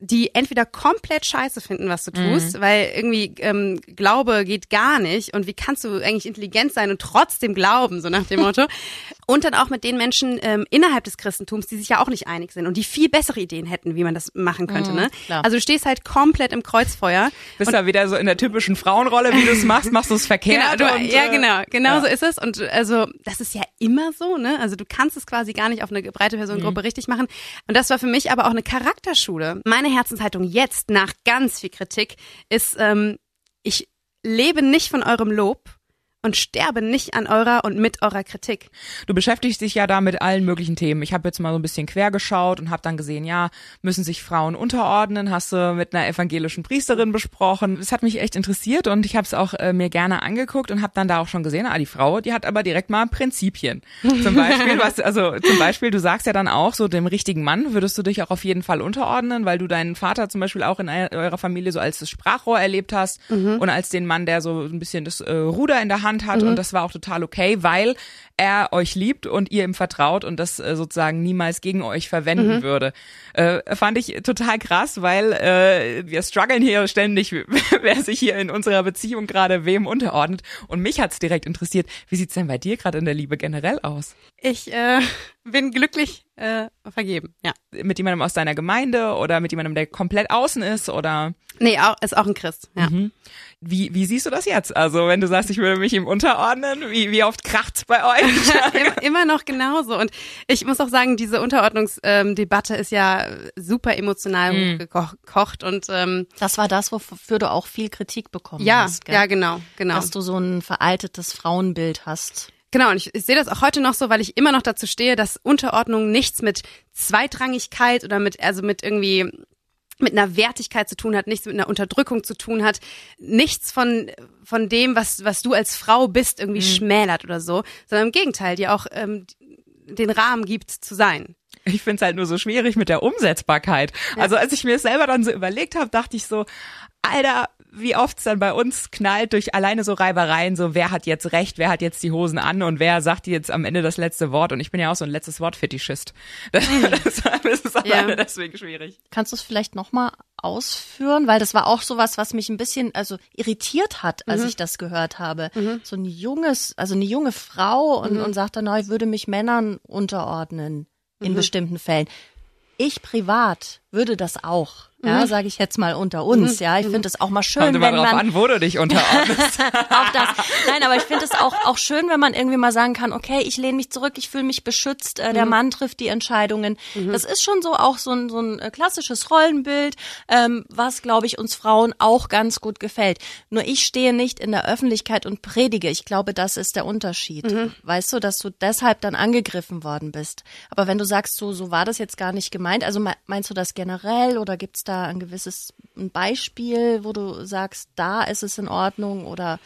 die 0.00 0.34
entweder 0.34 0.64
komplett 0.64 1.26
scheiße 1.26 1.60
finden, 1.60 1.88
was 1.88 2.04
du 2.04 2.12
tust, 2.12 2.60
weil 2.60 2.92
irgendwie 2.94 3.34
ähm, 3.38 3.80
Glaube 3.96 4.44
geht 4.44 4.70
gar 4.70 5.00
nicht 5.00 5.34
und 5.34 5.48
wie 5.48 5.54
kannst 5.54 5.82
du 5.82 6.00
eigentlich 6.00 6.26
intelligent 6.26 6.72
sein 6.72 6.90
und 6.90 7.00
trotzdem 7.00 7.52
glauben, 7.52 8.00
so 8.00 8.08
nach 8.08 8.24
dem 8.24 8.40
Motto. 8.40 8.66
und 9.26 9.44
dann 9.44 9.54
auch 9.54 9.70
mit 9.70 9.82
den 9.82 9.96
Menschen 9.96 10.38
ähm, 10.42 10.66
innerhalb 10.70 11.04
des 11.04 11.16
Christentums, 11.16 11.66
die 11.66 11.76
sich 11.76 11.88
ja 11.88 12.00
auch 12.00 12.08
nicht 12.08 12.28
einig 12.28 12.52
sind 12.52 12.66
und 12.66 12.76
die 12.76 12.84
viel 12.84 13.08
bessere 13.08 13.40
Ideen 13.40 13.66
hätten, 13.66 13.96
wie 13.96 14.04
man 14.04 14.14
das 14.14 14.30
machen 14.34 14.68
könnte. 14.68 14.92
ne? 14.92 15.10
klar. 15.26 15.44
Also 15.44 15.56
du 15.56 15.60
stehst 15.60 15.84
halt 15.84 16.04
komplett 16.04 16.52
im 16.52 16.62
Kreuzfeuer. 16.62 17.30
bist 17.58 17.72
da 17.72 17.84
wieder 17.84 18.08
so 18.08 18.16
in 18.16 18.26
der 18.26 18.36
typischen 18.36 18.76
Frauenrolle, 18.76 19.34
wie 19.34 19.44
du 19.44 19.50
es 19.50 19.64
machst, 19.64 19.90
machst 19.90 20.10
du 20.10 20.14
es 20.14 20.26
verkehrt. 20.26 20.78
Genau, 20.78 20.90
du, 20.90 20.94
und, 20.94 21.06
ja, 21.06 21.26
äh, 21.26 21.30
genau, 21.30 21.62
genau 21.68 21.94
ja. 21.94 22.00
so 22.00 22.06
ist 22.06 22.22
es. 22.22 22.38
Und 22.38 22.60
also 22.70 23.06
das 23.24 23.40
ist 23.40 23.54
ja 23.54 23.62
immer 23.78 24.12
so, 24.12 24.36
ne? 24.36 24.58
Also 24.60 24.76
du 24.76 24.84
kannst 24.88 25.16
es 25.16 25.26
quasi 25.26 25.52
gar 25.52 25.68
nicht 25.68 25.82
auf 25.82 25.90
eine 25.90 26.02
breite 26.02 26.36
Personengruppe 26.36 26.84
richtig 26.84 27.08
machen. 27.08 27.26
Und 27.66 27.76
das 27.76 27.90
war 27.90 27.98
für 27.98 28.06
mich 28.06 28.30
aber 28.30 28.46
auch 28.46 28.50
eine 28.50 28.62
Charakterschule. 28.62 29.60
Meine 29.64 29.87
Herzenshaltung 29.88 30.44
jetzt 30.44 30.90
nach 30.90 31.12
ganz 31.24 31.60
viel 31.60 31.70
Kritik 31.70 32.16
ist, 32.48 32.76
ähm, 32.78 33.18
ich 33.62 33.88
lebe 34.24 34.62
nicht 34.62 34.90
von 34.90 35.02
eurem 35.02 35.30
Lob 35.30 35.77
und 36.22 36.36
sterbe 36.36 36.82
nicht 36.82 37.14
an 37.14 37.26
eurer 37.28 37.60
und 37.64 37.78
mit 37.78 38.02
eurer 38.02 38.24
Kritik. 38.24 38.70
Du 39.06 39.14
beschäftigst 39.14 39.60
dich 39.60 39.74
ja 39.74 39.86
da 39.86 40.00
mit 40.00 40.20
allen 40.20 40.44
möglichen 40.44 40.74
Themen. 40.74 41.00
Ich 41.02 41.12
habe 41.12 41.28
jetzt 41.28 41.38
mal 41.38 41.52
so 41.52 41.58
ein 41.58 41.62
bisschen 41.62 41.86
quer 41.86 42.10
geschaut 42.10 42.58
und 42.58 42.70
habe 42.70 42.82
dann 42.82 42.96
gesehen, 42.96 43.24
ja, 43.24 43.50
müssen 43.82 44.02
sich 44.02 44.22
Frauen 44.22 44.56
unterordnen, 44.56 45.30
hast 45.30 45.52
du 45.52 45.74
mit 45.74 45.94
einer 45.94 46.08
evangelischen 46.08 46.64
Priesterin 46.64 47.12
besprochen. 47.12 47.78
Es 47.80 47.92
hat 47.92 48.02
mich 48.02 48.20
echt 48.20 48.34
interessiert 48.34 48.88
und 48.88 49.06
ich 49.06 49.14
habe 49.14 49.24
es 49.26 49.32
auch 49.32 49.54
äh, 49.54 49.72
mir 49.72 49.90
gerne 49.90 50.22
angeguckt 50.22 50.72
und 50.72 50.82
habe 50.82 50.92
dann 50.94 51.06
da 51.06 51.20
auch 51.20 51.28
schon 51.28 51.44
gesehen, 51.44 51.66
ah, 51.66 51.78
die 51.78 51.86
Frau, 51.86 52.20
die 52.20 52.32
hat 52.32 52.46
aber 52.46 52.64
direkt 52.64 52.90
mal 52.90 53.06
Prinzipien. 53.06 53.82
Zum 54.02 54.34
Beispiel, 54.34 54.76
was, 54.82 54.98
also 54.98 55.38
zum 55.38 55.58
Beispiel, 55.58 55.92
du 55.92 56.00
sagst 56.00 56.26
ja 56.26 56.32
dann 56.32 56.48
auch, 56.48 56.74
so 56.74 56.88
dem 56.88 57.06
richtigen 57.06 57.44
Mann 57.44 57.74
würdest 57.74 57.96
du 57.96 58.02
dich 58.02 58.22
auch 58.24 58.30
auf 58.30 58.44
jeden 58.44 58.64
Fall 58.64 58.82
unterordnen, 58.82 59.44
weil 59.44 59.58
du 59.58 59.68
deinen 59.68 59.94
Vater 59.94 60.28
zum 60.28 60.40
Beispiel 60.40 60.64
auch 60.64 60.80
in 60.80 60.88
eu- 60.88 61.08
eurer 61.12 61.38
Familie 61.38 61.70
so 61.70 61.78
als 61.78 62.00
das 62.00 62.10
Sprachrohr 62.10 62.58
erlebt 62.58 62.92
hast 62.92 63.20
und 63.60 63.68
als 63.70 63.88
den 63.88 64.04
Mann, 64.04 64.26
der 64.26 64.40
so 64.40 64.62
ein 64.62 64.80
bisschen 64.80 65.04
das 65.04 65.20
äh, 65.20 65.32
Ruder 65.32 65.80
in 65.80 65.88
der 65.88 66.02
Hand 66.02 66.07
hat 66.26 66.42
und 66.42 66.56
das 66.56 66.72
war 66.72 66.82
auch 66.82 66.92
total 66.92 67.22
okay, 67.22 67.62
weil 67.62 67.94
er 68.38 68.68
euch 68.72 68.94
liebt 68.94 69.26
und 69.26 69.50
ihr 69.50 69.64
ihm 69.64 69.74
vertraut 69.74 70.24
und 70.24 70.38
das 70.38 70.60
äh, 70.60 70.76
sozusagen 70.76 71.22
niemals 71.22 71.60
gegen 71.60 71.82
euch 71.82 72.08
verwenden 72.08 72.62
würde. 72.62 72.92
Äh, 73.34 73.74
fand 73.74 73.98
ich 73.98 74.22
total 74.22 74.58
krass, 74.58 75.02
weil 75.02 75.32
äh, 75.32 76.06
wir 76.06 76.22
strugglen 76.22 76.62
hier 76.62 76.86
ständig, 76.86 77.32
wer 77.82 78.02
sich 78.02 78.18
hier 78.20 78.36
in 78.36 78.50
unserer 78.50 78.84
Beziehung 78.84 79.26
gerade 79.26 79.64
wem 79.64 79.86
unterordnet. 79.86 80.42
Und 80.68 80.80
mich 80.80 81.00
hat's 81.00 81.18
direkt 81.18 81.46
interessiert, 81.46 81.88
wie 82.08 82.16
sieht's 82.16 82.34
denn 82.34 82.46
bei 82.46 82.58
dir 82.58 82.76
gerade 82.76 82.98
in 82.98 83.04
der 83.04 83.14
Liebe 83.14 83.36
generell 83.36 83.80
aus? 83.80 84.14
Ich 84.40 84.72
äh, 84.72 85.00
bin 85.44 85.72
glücklich 85.72 86.24
äh, 86.36 86.68
vergeben, 86.88 87.34
ja. 87.44 87.52
Mit 87.72 87.98
jemandem 87.98 88.22
aus 88.22 88.32
deiner 88.32 88.54
Gemeinde 88.54 89.14
oder 89.14 89.40
mit 89.40 89.50
jemandem, 89.50 89.74
der 89.74 89.86
komplett 89.86 90.30
außen 90.30 90.62
ist 90.62 90.88
oder 90.88 91.34
Nee, 91.60 91.78
auch, 91.78 91.96
ist 92.02 92.16
auch 92.16 92.26
ein 92.26 92.34
Christ, 92.34 92.70
ja. 92.74 92.88
wie, 93.60 93.92
wie 93.94 94.06
siehst 94.06 94.26
du 94.26 94.30
das 94.30 94.44
jetzt? 94.44 94.76
Also 94.76 95.08
wenn 95.08 95.20
du 95.20 95.26
sagst, 95.26 95.50
ich 95.50 95.58
würde 95.58 95.80
mich 95.80 95.92
ihm 95.92 96.06
unterordnen, 96.06 96.90
wie, 96.90 97.10
wie 97.10 97.24
oft 97.24 97.44
kracht's 97.44 97.84
bei 97.84 98.04
euch? 98.04 98.22
immer, 98.74 99.02
immer 99.02 99.24
noch 99.24 99.44
genauso. 99.44 99.98
Und 99.98 100.10
ich 100.46 100.64
muss 100.64 100.80
auch 100.80 100.88
sagen, 100.88 101.16
diese 101.16 101.40
Unterordnungsdebatte 101.40 102.76
ist 102.76 102.90
ja 102.90 103.26
super 103.56 103.96
emotional 103.96 104.52
hochgekocht 104.52 105.64
und 105.64 105.86
ähm, 105.88 106.26
Das 106.38 106.58
war 106.58 106.68
das, 106.68 106.92
wofür 106.92 107.38
du 107.38 107.50
auch 107.50 107.66
viel 107.66 107.88
Kritik 107.88 108.30
bekommen 108.30 108.64
ja, 108.64 108.82
hast. 108.82 109.04
Gell? 109.04 109.14
ja, 109.14 109.26
genau, 109.26 109.60
genau. 109.76 109.94
Dass 109.94 110.10
du 110.10 110.20
so 110.20 110.38
ein 110.38 110.62
veraltetes 110.62 111.32
Frauenbild 111.32 112.06
hast. 112.06 112.52
Genau, 112.70 112.90
und 112.90 112.96
ich, 112.96 113.14
ich 113.14 113.24
sehe 113.24 113.36
das 113.36 113.48
auch 113.48 113.62
heute 113.62 113.80
noch 113.80 113.94
so, 113.94 114.10
weil 114.10 114.20
ich 114.20 114.36
immer 114.36 114.52
noch 114.52 114.62
dazu 114.62 114.86
stehe, 114.86 115.16
dass 115.16 115.38
Unterordnung 115.42 116.10
nichts 116.10 116.42
mit 116.42 116.62
Zweitrangigkeit 116.92 118.04
oder 118.04 118.18
mit, 118.18 118.40
also 118.42 118.62
mit 118.62 118.82
irgendwie 118.82 119.30
mit 120.00 120.12
einer 120.12 120.36
Wertigkeit 120.36 120.88
zu 120.88 120.96
tun 120.96 121.16
hat, 121.16 121.26
nichts 121.26 121.46
mit 121.46 121.54
einer 121.54 121.68
Unterdrückung 121.68 122.24
zu 122.24 122.34
tun 122.34 122.64
hat, 122.64 122.80
nichts 123.18 123.72
von 123.72 124.10
von 124.44 124.68
dem, 124.68 124.96
was 124.96 125.24
was 125.24 125.42
du 125.42 125.52
als 125.52 125.76
Frau 125.76 126.08
bist, 126.08 126.40
irgendwie 126.40 126.62
schmälert 126.62 127.24
oder 127.24 127.40
so, 127.40 127.62
sondern 127.86 128.08
im 128.08 128.12
Gegenteil, 128.12 128.56
dir 128.56 128.74
auch 128.74 128.86
ähm, 128.92 129.26
den 129.86 130.10
Rahmen 130.10 130.44
gibt 130.44 130.70
zu 130.70 130.94
sein. 130.94 131.34
Ich 131.64 131.82
find's 131.82 132.02
halt 132.02 132.16
nur 132.16 132.26
so 132.26 132.38
schwierig 132.38 132.76
mit 132.76 132.88
der 132.88 133.02
Umsetzbarkeit. 133.02 133.92
Also 134.16 134.36
als 134.36 134.52
ich 134.52 134.64
mir 134.64 134.74
das 134.74 134.82
selber 134.82 135.06
dann 135.06 135.24
so 135.24 135.30
überlegt 135.30 135.74
habe, 135.74 135.90
dachte 135.90 136.16
ich 136.16 136.26
so, 136.26 136.46
Alter, 137.02 137.48
wie 137.70 137.94
oft's 137.96 138.24
dann 138.24 138.38
bei 138.38 138.52
uns 138.52 138.90
knallt 138.90 139.32
durch 139.32 139.54
alleine 139.54 139.84
so 139.84 139.92
Reibereien, 139.92 140.56
so 140.56 140.74
wer 140.74 140.90
hat 140.90 141.06
jetzt 141.06 141.32
recht, 141.32 141.58
wer 141.58 141.68
hat 141.68 141.82
jetzt 141.82 142.02
die 142.02 142.10
Hosen 142.12 142.38
an 142.38 142.62
und 142.62 142.80
wer 142.80 143.00
sagt 143.02 143.26
jetzt 143.26 143.50
am 143.50 143.64
Ende 143.64 143.82
das 143.82 143.96
letzte 143.96 144.32
Wort. 144.32 144.52
Und 144.52 144.60
ich 144.60 144.70
bin 144.70 144.80
ja 144.80 144.90
auch 144.90 144.96
so 144.96 145.04
ein 145.04 145.10
letztes 145.10 145.40
Wort-Fetischist. 145.40 146.12
Das, 146.52 146.66
das, 147.04 147.40
das 147.42 147.60
ist 147.60 147.76
alleine 147.76 148.10
Ja. 148.10 148.16
deswegen 148.16 148.56
schwierig. 148.56 148.98
Kannst 149.10 149.32
du 149.32 149.36
es 149.36 149.42
vielleicht 149.42 149.74
nochmal 149.74 150.10
ausführen? 150.36 151.26
Weil 151.26 151.38
das 151.40 151.54
war 151.54 151.66
auch 151.66 151.82
sowas, 151.82 152.16
was 152.18 152.32
mich 152.34 152.48
ein 152.48 152.56
bisschen 152.56 152.94
also 152.94 153.16
irritiert 153.34 154.02
hat, 154.02 154.26
als 154.28 154.44
ich 154.44 154.56
das 154.56 154.78
gehört 154.78 155.18
habe. 155.18 155.50
So 155.82 155.96
ein 155.96 156.04
junges, 156.04 156.76
also 156.76 156.94
eine 156.94 157.04
junge 157.04 157.32
Frau 157.32 158.00
und, 158.02 158.18
und 158.18 158.32
sagte, 158.34 158.62
na, 158.62 158.78
ich 158.80 158.88
würde 158.88 159.06
mich 159.06 159.28
Männern 159.28 159.78
unterordnen 159.86 160.86
in 161.20 161.34
bestimmten 161.34 161.78
Fällen. 161.78 162.08
Ich 162.76 163.02
privat 163.02 163.80
würde 163.90 164.16
das 164.16 164.42
auch. 164.44 164.87
Ja, 165.04 165.26
sage 165.28 165.46
ich 165.46 165.58
jetzt 165.58 165.78
mal 165.78 165.94
unter 165.94 166.24
uns. 166.24 166.58
Ja, 166.58 166.78
ich 166.78 166.86
finde 166.88 167.06
es 167.06 167.20
auch 167.20 167.30
mal 167.30 167.44
schön, 167.44 167.62
Kommt 167.62 167.76
immer 167.76 167.86
wenn 167.86 167.94
drauf 167.96 168.10
man 168.10 168.18
an, 168.18 168.34
wo 168.34 168.46
du 168.48 168.58
dich 168.58 168.78
unterordnest. 168.78 169.60
auch 169.90 170.08
das. 170.12 170.28
Nein, 170.66 170.82
aber 170.82 170.96
ich 170.96 171.02
finde 171.02 171.24
es 171.24 171.30
auch 171.32 171.54
auch 171.66 171.78
schön, 171.78 172.08
wenn 172.08 172.18
man 172.18 172.34
irgendwie 172.34 172.56
mal 172.56 172.72
sagen 172.72 172.94
kann, 172.94 173.12
okay, 173.12 173.40
ich 173.42 173.56
lehne 173.58 173.76
mich 173.76 173.90
zurück, 173.90 174.14
ich 174.16 174.28
fühle 174.28 174.42
mich 174.42 174.64
beschützt, 174.64 175.20
äh, 175.20 175.32
der 175.32 175.46
Mann 175.46 175.70
trifft 175.70 176.00
die 176.00 176.08
Entscheidungen. 176.08 176.76
Das 177.12 177.24
ist 177.24 177.44
schon 177.44 177.62
so 177.62 177.74
auch 177.74 177.96
so 177.98 178.10
ein 178.10 178.28
so 178.28 178.40
ein 178.40 178.58
äh, 178.58 178.70
klassisches 178.72 179.30
Rollenbild, 179.30 179.94
ähm, 180.28 180.64
was 180.68 181.00
glaube 181.00 181.26
ich 181.26 181.38
uns 181.38 181.54
Frauen 181.54 181.94
auch 181.98 182.28
ganz 182.28 182.60
gut 182.60 182.80
gefällt. 182.80 183.18
Nur 183.50 183.64
ich 183.64 183.84
stehe 183.84 184.12
nicht 184.12 184.40
in 184.40 184.50
der 184.50 184.66
Öffentlichkeit 184.66 185.26
und 185.26 185.42
predige. 185.42 185.88
Ich 185.90 186.04
glaube, 186.06 186.34
das 186.34 186.56
ist 186.56 186.74
der 186.74 186.84
Unterschied. 186.86 187.46
Weißt 187.84 188.12
du, 188.12 188.18
dass 188.18 188.38
du 188.38 188.50
deshalb 188.50 189.00
dann 189.02 189.14
angegriffen 189.14 189.84
worden 189.84 190.10
bist. 190.10 190.42
Aber 190.70 190.86
wenn 190.88 190.98
du 190.98 191.04
sagst, 191.04 191.36
so 191.36 191.52
so 191.52 191.70
war 191.70 191.84
das 191.84 191.98
jetzt 191.98 192.16
gar 192.16 192.32
nicht 192.32 192.50
gemeint, 192.50 192.82
also 192.82 192.98
me- 192.98 193.14
meinst 193.26 193.48
du 193.48 193.54
das 193.54 193.74
generell 193.74 194.38
oder 194.38 194.56
gibt's 194.56 194.82
da 194.88 195.04
ein 195.04 195.20
gewisses 195.20 195.72
ein 195.96 196.10
Beispiel, 196.10 197.04
wo 197.04 197.12
du 197.12 197.44
sagst, 197.44 197.88
da 197.96 198.22
ist 198.22 198.42
es 198.42 198.58
in 198.58 198.68
Ordnung 198.68 199.26
oder 199.26 199.58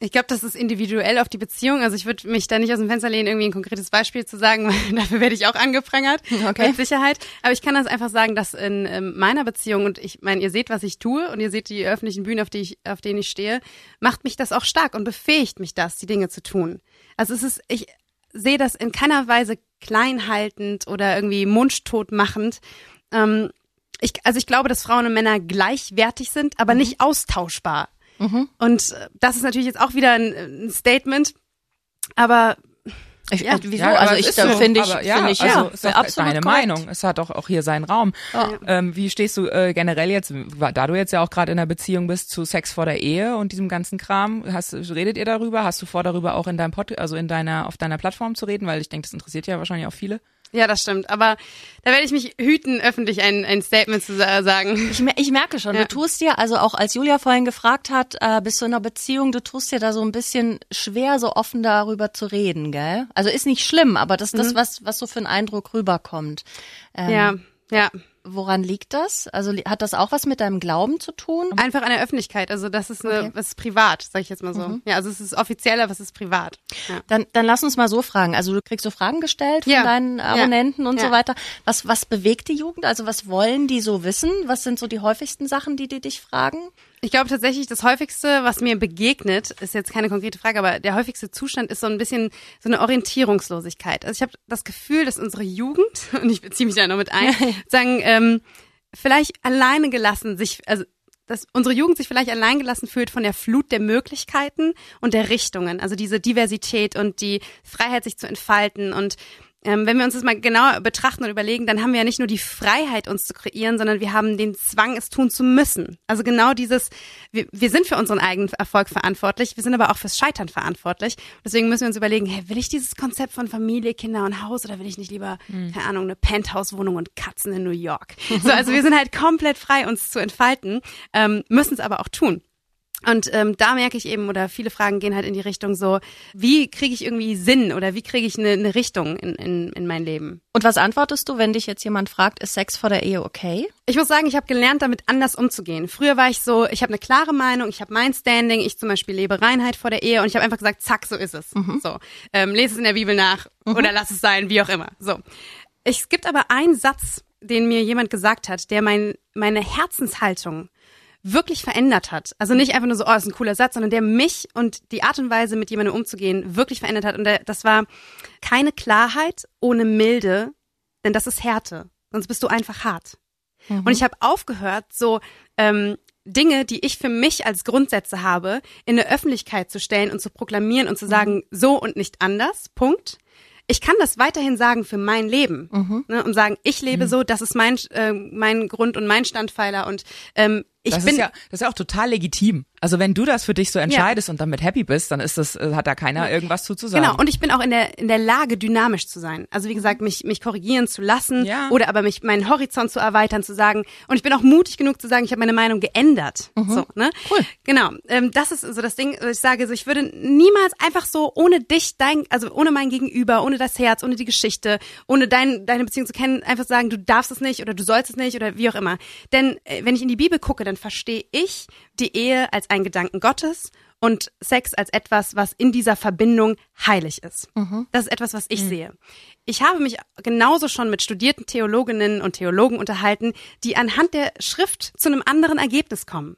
Ich 0.00 0.12
glaube, 0.12 0.26
das 0.28 0.44
ist 0.44 0.54
individuell 0.54 1.18
auf 1.18 1.28
die 1.28 1.38
Beziehung. 1.38 1.82
Also 1.82 1.96
ich 1.96 2.06
würde 2.06 2.28
mich 2.28 2.46
da 2.46 2.58
nicht 2.58 2.72
aus 2.72 2.78
dem 2.78 2.88
Fenster 2.88 3.10
lehnen, 3.10 3.26
irgendwie 3.26 3.46
ein 3.46 3.52
konkretes 3.52 3.90
Beispiel 3.90 4.24
zu 4.24 4.36
sagen, 4.36 4.68
weil 4.68 4.94
dafür 4.94 5.20
werde 5.20 5.34
ich 5.34 5.46
auch 5.46 5.54
angeprangert. 5.54 6.22
Okay. 6.48 6.68
Mit 6.68 6.76
Sicherheit. 6.76 7.18
Aber 7.42 7.52
ich 7.52 7.62
kann 7.62 7.74
das 7.74 7.86
einfach 7.86 8.08
sagen, 8.08 8.34
dass 8.34 8.54
in 8.54 8.86
ähm, 8.86 9.18
meiner 9.18 9.44
Beziehung, 9.44 9.84
und 9.84 9.98
ich 9.98 10.20
meine, 10.22 10.40
ihr 10.40 10.50
seht, 10.50 10.70
was 10.70 10.82
ich 10.82 10.98
tue 10.98 11.30
und 11.30 11.40
ihr 11.40 11.50
seht 11.50 11.68
die 11.68 11.84
öffentlichen 11.84 12.22
Bühnen, 12.22 12.40
auf, 12.40 12.48
die 12.48 12.58
ich, 12.58 12.78
auf 12.84 13.00
denen 13.00 13.18
ich 13.18 13.28
stehe, 13.28 13.60
macht 14.00 14.24
mich 14.24 14.36
das 14.36 14.52
auch 14.52 14.64
stark 14.64 14.94
und 14.94 15.04
befähigt 15.04 15.58
mich 15.58 15.74
das, 15.74 15.96
die 15.96 16.06
Dinge 16.06 16.28
zu 16.28 16.42
tun. 16.42 16.80
Also 17.16 17.34
es 17.34 17.42
ist, 17.42 17.60
ich 17.68 17.86
sehe 18.32 18.56
das 18.56 18.74
in 18.74 18.92
keiner 18.92 19.26
Weise 19.26 19.58
kleinhaltend 19.80 20.86
oder 20.86 21.16
irgendwie 21.16 21.44
mundtot 21.44 22.12
machend. 22.12 22.60
Ähm, 23.12 23.50
ich, 24.00 24.12
also 24.24 24.38
ich 24.38 24.46
glaube, 24.46 24.68
dass 24.68 24.82
Frauen 24.82 25.06
und 25.06 25.14
Männer 25.14 25.40
gleichwertig 25.40 26.30
sind, 26.30 26.58
aber 26.58 26.74
nicht 26.74 27.00
austauschbar. 27.00 27.88
Und 28.58 28.92
äh, 28.92 29.08
das 29.20 29.36
ist 29.36 29.42
natürlich 29.42 29.66
jetzt 29.66 29.80
auch 29.80 29.94
wieder 29.94 30.12
ein, 30.12 30.66
ein 30.66 30.70
Statement, 30.70 31.34
aber 32.16 32.56
Ich, 33.30 33.42
Ja. 33.42 33.56
äh, 33.56 33.60
wieso? 33.62 33.84
Ja, 33.84 33.92
also 33.94 34.14
ich 34.14 34.26
so. 34.32 34.48
finde 34.56 34.80
ich, 34.80 34.86
ja, 34.88 35.16
finde 35.16 35.32
ich 35.32 35.42
also 35.42 35.58
ja, 35.64 35.66
ist 35.68 35.84
doch 35.84 35.94
absolut 35.94 36.30
deine 36.30 36.40
korrekt. 36.40 36.66
Meinung. 36.66 36.88
Es 36.88 37.04
hat 37.04 37.18
doch 37.18 37.30
auch 37.30 37.46
hier 37.46 37.62
seinen 37.62 37.84
Raum. 37.84 38.14
Ähm, 38.66 38.96
wie 38.96 39.10
stehst 39.10 39.36
du 39.36 39.46
äh, 39.48 39.74
generell 39.74 40.10
jetzt, 40.10 40.32
da 40.74 40.86
du 40.86 40.94
jetzt 40.94 41.12
ja 41.12 41.22
auch 41.22 41.28
gerade 41.28 41.52
in 41.52 41.58
einer 41.58 41.66
Beziehung 41.66 42.06
bist, 42.06 42.30
zu 42.30 42.44
Sex 42.46 42.72
vor 42.72 42.86
der 42.86 43.02
Ehe 43.02 43.36
und 43.36 43.52
diesem 43.52 43.68
ganzen 43.68 43.98
Kram? 43.98 44.44
Hast, 44.50 44.72
redet 44.72 45.18
ihr 45.18 45.26
darüber? 45.26 45.62
Hast 45.62 45.82
du 45.82 45.86
vor, 45.86 46.02
darüber 46.02 46.36
auch 46.36 46.46
in 46.46 46.56
deinem 46.56 46.70
Pod, 46.70 46.98
also 46.98 47.16
in 47.16 47.28
deiner, 47.28 47.66
auf 47.66 47.76
deiner 47.76 47.98
Plattform 47.98 48.34
zu 48.34 48.46
reden? 48.46 48.66
Weil 48.66 48.80
ich 48.80 48.88
denke, 48.88 49.06
das 49.06 49.12
interessiert 49.12 49.46
ja 49.46 49.58
wahrscheinlich 49.58 49.86
auch 49.86 49.92
viele. 49.92 50.20
Ja, 50.52 50.66
das 50.66 50.80
stimmt. 50.82 51.10
Aber 51.10 51.36
da 51.84 51.90
werde 51.92 52.04
ich 52.04 52.10
mich 52.12 52.34
hüten, 52.40 52.80
öffentlich 52.80 53.22
ein, 53.22 53.44
ein 53.44 53.62
Statement 53.62 54.02
zu 54.02 54.16
sa- 54.16 54.42
sagen. 54.42 54.76
Ich, 54.90 55.00
ich 55.16 55.30
merke 55.30 55.58
schon, 55.60 55.74
Ja. 55.74 55.82
du 55.82 55.88
tust 55.88 56.20
dir, 56.20 56.38
also 56.38 56.56
auch 56.58 56.74
als 56.74 56.94
Julia 56.94 57.18
vorhin 57.18 57.44
gefragt 57.44 57.90
hat, 57.90 58.16
äh, 58.20 58.40
bist 58.40 58.60
du 58.60 58.64
in 58.66 58.72
einer 58.72 58.80
Beziehung, 58.80 59.32
du 59.32 59.42
tust 59.42 59.70
dir 59.72 59.78
da 59.78 59.92
so 59.92 60.02
ein 60.02 60.12
bisschen 60.12 60.58
schwer, 60.70 61.18
so 61.18 61.32
offen 61.34 61.62
darüber 61.62 62.12
zu 62.12 62.26
reden, 62.26 62.72
gell? 62.72 63.06
Also 63.14 63.30
ist 63.30 63.46
nicht 63.46 63.64
schlimm, 63.64 63.96
aber 63.96 64.16
das 64.16 64.32
ist 64.32 64.38
das, 64.38 64.54
was, 64.54 64.84
was 64.84 64.98
so 64.98 65.06
für 65.06 65.18
einen 65.18 65.26
Eindruck 65.26 65.72
rüberkommt. 65.74 66.44
Ähm, 66.94 67.10
Ja, 67.10 67.34
ja. 67.70 67.90
Woran 68.34 68.62
liegt 68.62 68.94
das? 68.94 69.28
Also 69.28 69.52
hat 69.66 69.82
das 69.82 69.94
auch 69.94 70.12
was 70.12 70.26
mit 70.26 70.40
deinem 70.40 70.60
Glauben 70.60 71.00
zu 71.00 71.12
tun? 71.12 71.46
Einfach 71.56 71.82
an 71.82 71.90
der 71.90 72.02
Öffentlichkeit. 72.02 72.50
Also 72.50 72.68
das 72.68 72.90
ist 72.90 73.04
eine, 73.04 73.18
Okay. 73.20 73.30
was 73.34 73.48
ist 73.48 73.56
privat, 73.56 74.02
sage 74.02 74.22
ich 74.22 74.28
jetzt 74.28 74.42
mal 74.42 74.54
so. 74.54 74.78
Ja, 74.84 74.96
also 74.96 75.08
es 75.10 75.20
ist 75.20 75.34
offiziell, 75.34 75.80
aber 75.80 75.92
es 75.92 76.00
ist 76.00 76.14
privat. 76.14 76.58
Ja. 76.88 77.00
Dann, 77.08 77.26
dann 77.32 77.46
lass 77.46 77.62
uns 77.62 77.76
mal 77.76 77.88
so 77.88 78.02
fragen. 78.02 78.34
Also 78.34 78.52
du 78.54 78.60
kriegst 78.62 78.82
so 78.84 78.90
Fragen 78.90 79.20
gestellt 79.20 79.64
von 79.64 79.72
Ja. 79.72 79.82
deinen 79.84 80.18
Ja. 80.18 80.24
Abonnenten 80.34 80.86
und 80.86 81.00
so 81.00 81.06
Ja. 81.06 81.12
weiter. 81.12 81.34
Was, 81.64 81.86
was 81.86 82.04
bewegt 82.06 82.48
die 82.48 82.54
Jugend? 82.56 82.84
Also 82.84 83.06
was 83.06 83.28
wollen 83.28 83.66
die 83.68 83.80
so 83.80 84.04
wissen? 84.04 84.30
Was 84.46 84.62
sind 84.64 84.78
so 84.78 84.86
die 84.86 85.00
häufigsten 85.00 85.46
Sachen, 85.48 85.76
die 85.76 85.88
die 85.88 86.00
dich 86.00 86.20
fragen? 86.20 86.58
Ich 87.00 87.10
glaube 87.10 87.28
tatsächlich, 87.28 87.66
das 87.66 87.82
häufigste, 87.82 88.42
was 88.42 88.60
mir 88.60 88.78
begegnet, 88.78 89.52
ist 89.60 89.74
jetzt 89.74 89.92
keine 89.92 90.08
konkrete 90.08 90.38
Frage, 90.38 90.58
aber 90.58 90.80
der 90.80 90.94
häufigste 90.94 91.30
Zustand 91.30 91.70
ist 91.70 91.80
so 91.80 91.86
ein 91.86 91.98
bisschen 91.98 92.30
so 92.60 92.68
eine 92.68 92.80
Orientierungslosigkeit. 92.80 94.04
Also 94.04 94.18
ich 94.18 94.22
habe 94.22 94.32
das 94.48 94.64
Gefühl, 94.64 95.04
dass 95.04 95.18
unsere 95.18 95.42
Jugend, 95.42 96.00
und 96.22 96.30
ich 96.30 96.40
beziehe 96.40 96.66
mich 96.66 96.76
da 96.76 96.86
noch 96.88 96.96
mit 96.96 97.12
ein, 97.12 97.34
sagen, 97.68 98.00
ähm, 98.02 98.40
vielleicht 98.94 99.32
alleine 99.42 99.90
gelassen 99.90 100.36
sich, 100.38 100.60
also 100.66 100.84
dass 101.26 101.46
unsere 101.52 101.74
Jugend 101.74 101.98
sich 101.98 102.08
vielleicht 102.08 102.30
alleingelassen 102.30 102.88
fühlt 102.88 103.10
von 103.10 103.22
der 103.22 103.34
Flut 103.34 103.70
der 103.70 103.80
Möglichkeiten 103.80 104.72
und 105.02 105.12
der 105.12 105.28
Richtungen, 105.28 105.78
also 105.78 105.94
diese 105.94 106.20
Diversität 106.20 106.96
und 106.96 107.20
die 107.20 107.40
Freiheit, 107.62 108.04
sich 108.04 108.16
zu 108.16 108.26
entfalten 108.26 108.94
und 108.94 109.16
ähm, 109.64 109.86
wenn 109.86 109.98
wir 109.98 110.04
uns 110.04 110.14
das 110.14 110.22
mal 110.22 110.40
genauer 110.40 110.80
betrachten 110.80 111.24
und 111.24 111.30
überlegen, 111.30 111.66
dann 111.66 111.82
haben 111.82 111.92
wir 111.92 111.98
ja 111.98 112.04
nicht 112.04 112.20
nur 112.20 112.28
die 112.28 112.38
Freiheit, 112.38 113.08
uns 113.08 113.24
zu 113.24 113.34
kreieren, 113.34 113.76
sondern 113.76 114.00
wir 114.00 114.12
haben 114.12 114.36
den 114.36 114.54
Zwang, 114.54 114.96
es 114.96 115.10
tun 115.10 115.30
zu 115.30 115.42
müssen. 115.42 115.98
Also 116.06 116.22
genau 116.22 116.54
dieses, 116.54 116.90
wir, 117.32 117.46
wir 117.50 117.68
sind 117.70 117.86
für 117.86 117.96
unseren 117.96 118.20
eigenen 118.20 118.48
Erfolg 118.52 118.88
verantwortlich, 118.88 119.56
wir 119.56 119.64
sind 119.64 119.74
aber 119.74 119.90
auch 119.90 119.96
fürs 119.96 120.16
Scheitern 120.16 120.48
verantwortlich. 120.48 121.16
Deswegen 121.44 121.68
müssen 121.68 121.82
wir 121.82 121.88
uns 121.88 121.96
überlegen, 121.96 122.26
hey, 122.26 122.48
will 122.48 122.58
ich 122.58 122.68
dieses 122.68 122.94
Konzept 122.94 123.32
von 123.32 123.48
Familie, 123.48 123.94
Kinder 123.94 124.24
und 124.24 124.42
Haus 124.42 124.64
oder 124.64 124.78
will 124.78 124.86
ich 124.86 124.98
nicht 124.98 125.10
lieber, 125.10 125.38
keine 125.48 125.84
Ahnung, 125.86 126.04
eine 126.04 126.16
Penthouse-Wohnung 126.16 126.96
und 126.96 127.16
Katzen 127.16 127.52
in 127.52 127.64
New 127.64 127.70
York? 127.70 128.14
So, 128.42 128.50
also 128.52 128.72
wir 128.72 128.82
sind 128.82 128.96
halt 128.96 129.12
komplett 129.12 129.58
frei, 129.58 129.86
uns 129.86 130.10
zu 130.10 130.20
entfalten, 130.20 130.80
ähm, 131.12 131.42
müssen 131.48 131.74
es 131.74 131.80
aber 131.80 132.00
auch 132.00 132.08
tun. 132.08 132.42
Und 133.06 133.30
ähm, 133.32 133.56
da 133.56 133.74
merke 133.74 133.96
ich 133.96 134.06
eben, 134.06 134.28
oder 134.28 134.48
viele 134.48 134.70
Fragen 134.70 134.98
gehen 134.98 135.14
halt 135.14 135.24
in 135.24 135.34
die 135.34 135.40
Richtung 135.40 135.76
so, 135.76 136.00
wie 136.34 136.68
kriege 136.68 136.92
ich 136.92 137.04
irgendwie 137.04 137.36
Sinn 137.36 137.72
oder 137.72 137.94
wie 137.94 138.02
kriege 138.02 138.26
ich 138.26 138.36
eine, 138.38 138.50
eine 138.50 138.74
Richtung 138.74 139.16
in, 139.16 139.34
in, 139.36 139.72
in 139.72 139.86
mein 139.86 140.04
Leben? 140.04 140.40
Und 140.52 140.64
was 140.64 140.76
antwortest 140.76 141.28
du, 141.28 141.38
wenn 141.38 141.52
dich 141.52 141.66
jetzt 141.66 141.84
jemand 141.84 142.08
fragt, 142.08 142.42
ist 142.42 142.54
Sex 142.54 142.76
vor 142.76 142.90
der 142.90 143.04
Ehe 143.04 143.22
okay? 143.22 143.68
Ich 143.86 143.96
muss 143.96 144.08
sagen, 144.08 144.26
ich 144.26 144.34
habe 144.34 144.46
gelernt, 144.46 144.82
damit 144.82 145.02
anders 145.06 145.36
umzugehen. 145.36 145.86
Früher 145.86 146.16
war 146.16 146.28
ich 146.28 146.40
so, 146.40 146.66
ich 146.66 146.82
habe 146.82 146.90
eine 146.90 146.98
klare 146.98 147.32
Meinung, 147.32 147.68
ich 147.68 147.80
habe 147.80 147.94
mein 147.94 148.12
Standing, 148.12 148.60
ich 148.60 148.78
zum 148.78 148.88
Beispiel 148.88 149.14
lebe 149.14 149.40
Reinheit 149.40 149.76
vor 149.76 149.90
der 149.90 150.02
Ehe 150.02 150.20
und 150.20 150.26
ich 150.26 150.34
habe 150.34 150.44
einfach 150.44 150.58
gesagt, 150.58 150.82
zack, 150.82 151.06
so 151.06 151.14
ist 151.14 151.34
es. 151.34 151.50
So, 151.82 151.98
ähm, 152.32 152.54
lese 152.54 152.72
es 152.72 152.78
in 152.78 152.84
der 152.84 152.94
Bibel 152.94 153.14
nach 153.14 153.46
oder 153.64 153.92
lass 153.92 154.10
es 154.10 154.20
sein, 154.20 154.48
wie 154.48 154.60
auch 154.60 154.68
immer. 154.68 154.88
So, 154.98 155.18
es 155.84 156.08
gibt 156.08 156.26
aber 156.26 156.50
einen 156.50 156.74
Satz, 156.74 157.22
den 157.40 157.68
mir 157.68 157.82
jemand 157.84 158.10
gesagt 158.10 158.48
hat, 158.48 158.70
der 158.70 158.82
mein, 158.82 159.14
meine 159.34 159.60
Herzenshaltung 159.60 160.70
wirklich 161.32 161.62
verändert 161.62 162.12
hat. 162.12 162.34
Also 162.38 162.54
nicht 162.54 162.74
einfach 162.74 162.86
nur 162.86 162.96
so, 162.96 163.04
oh, 163.04 163.08
das 163.08 163.24
ist 163.24 163.30
ein 163.30 163.36
cooler 163.36 163.54
Satz, 163.54 163.74
sondern 163.74 163.90
der 163.90 164.02
mich 164.02 164.48
und 164.54 164.92
die 164.92 165.02
Art 165.02 165.18
und 165.18 165.30
Weise, 165.30 165.56
mit 165.56 165.70
jemandem 165.70 165.94
umzugehen, 165.94 166.56
wirklich 166.56 166.80
verändert 166.80 167.04
hat. 167.04 167.16
Und 167.16 167.24
der, 167.24 167.40
das 167.44 167.64
war 167.64 167.84
keine 168.40 168.72
Klarheit 168.72 169.48
ohne 169.60 169.84
Milde, 169.84 170.52
denn 171.04 171.12
das 171.12 171.26
ist 171.26 171.44
Härte. 171.44 171.88
Sonst 172.10 172.26
bist 172.26 172.42
du 172.42 172.46
einfach 172.46 172.84
hart. 172.84 173.18
Und 173.68 173.90
ich 173.90 174.02
habe 174.02 174.16
aufgehört, 174.20 174.86
so 174.92 175.20
ähm, 175.56 175.96
Dinge, 176.24 176.64
die 176.64 176.84
ich 176.84 176.98
für 176.98 177.08
mich 177.08 177.46
als 177.46 177.64
Grundsätze 177.64 178.22
habe, 178.22 178.60
in 178.84 178.96
der 178.96 179.12
Öffentlichkeit 179.12 179.70
zu 179.70 179.80
stellen 179.80 180.10
und 180.10 180.20
zu 180.20 180.30
proklamieren 180.30 180.88
und 180.88 180.98
zu 180.98 181.06
sagen, 181.06 181.42
so 181.50 181.80
und 181.80 181.96
nicht 181.96 182.16
anders. 182.20 182.68
Punkt. 182.74 183.18
Ich 183.66 183.82
kann 183.82 183.94
das 184.00 184.16
weiterhin 184.16 184.56
sagen 184.56 184.84
für 184.84 184.96
mein 184.96 185.28
Leben 185.28 185.68
ne, 186.08 186.24
und 186.24 186.32
sagen, 186.32 186.56
ich 186.62 186.80
lebe 186.80 187.06
so, 187.06 187.22
das 187.22 187.42
ist 187.42 187.54
mein 187.54 187.76
äh, 187.90 188.12
mein 188.12 188.66
Grund 188.68 188.96
und 188.96 189.06
mein 189.06 189.26
Standpfeiler 189.26 189.86
und 189.86 190.04
ähm, 190.34 190.64
ich 190.88 190.94
das 190.94 191.04
bin 191.04 191.14
ist 191.14 191.20
ja, 191.20 191.30
das 191.50 191.60
ist 191.60 191.60
ja 191.60 191.68
auch 191.68 191.74
total 191.74 192.10
legitim. 192.10 192.64
Also 192.80 192.98
wenn 192.98 193.14
du 193.14 193.24
das 193.24 193.44
für 193.44 193.54
dich 193.54 193.70
so 193.70 193.78
entscheidest 193.78 194.28
und 194.28 194.40
damit 194.40 194.62
happy 194.62 194.84
bist, 194.84 195.10
dann 195.10 195.20
ist 195.20 195.38
das, 195.38 195.56
äh, 195.56 195.72
hat 195.74 195.86
da 195.86 195.94
keiner 195.94 196.30
irgendwas 196.30 196.64
zu, 196.64 196.74
zu 196.74 196.88
sagen. 196.88 197.04
Genau, 197.04 197.16
und 197.18 197.28
ich 197.28 197.40
bin 197.40 197.50
auch 197.50 197.60
in 197.60 197.70
der, 197.70 197.98
in 197.98 198.08
der 198.08 198.18
Lage, 198.18 198.56
dynamisch 198.56 199.08
zu 199.08 199.20
sein. 199.20 199.46
Also 199.50 199.68
wie 199.68 199.74
gesagt, 199.74 200.00
mich, 200.00 200.24
mich 200.24 200.40
korrigieren 200.40 200.86
zu 200.86 201.02
lassen 201.02 201.44
Ja. 201.44 201.68
oder 201.70 201.88
aber 201.88 202.02
mich 202.02 202.22
meinen 202.22 202.48
Horizont 202.48 202.90
zu 202.90 202.98
erweitern, 203.00 203.42
zu 203.42 203.54
sagen, 203.54 203.84
und 204.06 204.16
ich 204.16 204.22
bin 204.22 204.32
auch 204.32 204.42
mutig 204.42 204.76
genug 204.76 205.00
zu 205.00 205.08
sagen, 205.08 205.24
ich 205.24 205.30
habe 205.32 205.40
meine 205.40 205.52
Meinung 205.52 205.80
geändert. 205.80 206.50
So, 206.68 206.86
ne? 206.94 207.10
Cool. 207.30 207.40
Genau. 207.64 207.90
Ähm, 208.08 208.30
das 208.32 208.52
ist 208.52 208.60
so 208.62 208.80
das 208.82 208.94
Ding, 208.96 209.16
ich 209.30 209.38
sage 209.38 209.66
so, 209.66 209.72
ich 209.72 209.86
würde 209.86 210.02
niemals 210.02 210.72
einfach 210.84 211.06
so 211.06 211.32
ohne 211.34 211.60
dich, 211.60 211.96
dein, 211.96 212.24
also 212.30 212.50
ohne 212.52 212.70
mein 212.70 212.90
Gegenüber, 212.90 213.42
ohne 213.42 213.58
das 213.58 213.78
Herz, 213.78 214.02
ohne 214.02 214.16
die 214.16 214.24
Geschichte, 214.24 214.78
ohne 215.06 215.28
dein, 215.28 215.66
deine 215.66 215.84
Beziehung 215.84 216.06
zu 216.06 216.12
kennen, 216.12 216.42
einfach 216.42 216.66
sagen, 216.66 216.90
du 216.90 216.98
darfst 216.98 217.30
es 217.30 217.40
nicht 217.40 217.60
oder 217.62 217.74
du 217.74 217.82
sollst 217.82 218.10
es 218.10 218.16
nicht 218.16 218.36
oder 218.36 218.56
wie 218.56 218.68
auch 218.68 218.74
immer. 218.74 218.98
Denn 219.32 219.56
äh, 219.64 219.84
wenn 219.84 219.94
ich 219.94 220.02
in 220.02 220.08
die 220.08 220.16
Bibel 220.16 220.38
gucke, 220.38 220.64
dann 220.64 220.76
verstehe 220.76 221.24
ich 221.32 221.66
die 221.98 222.16
Ehe 222.16 222.52
als 222.52 222.67
einen 222.68 222.84
Gedanken 222.84 223.20
Gottes 223.20 223.72
und 224.00 224.30
Sex 224.40 224.74
als 224.74 224.90
etwas, 224.90 225.34
was 225.34 225.52
in 225.52 225.72
dieser 225.72 225.96
Verbindung 225.96 226.56
heilig 226.86 227.22
ist. 227.22 227.48
Das 227.92 228.02
ist 228.02 228.12
etwas, 228.12 228.34
was 228.34 228.46
ich 228.48 228.62
sehe. 228.62 228.92
Ich 229.44 229.62
habe 229.62 229.80
mich 229.80 229.96
genauso 230.22 230.68
schon 230.68 230.90
mit 230.90 231.02
studierten 231.02 231.46
Theologinnen 231.46 232.20
und 232.20 232.32
Theologen 232.34 232.78
unterhalten, 232.78 233.32
die 233.64 233.76
anhand 233.76 234.14
der 234.14 234.32
Schrift 234.40 234.92
zu 234.96 235.08
einem 235.08 235.22
anderen 235.24 235.58
Ergebnis 235.58 236.06
kommen. 236.06 236.36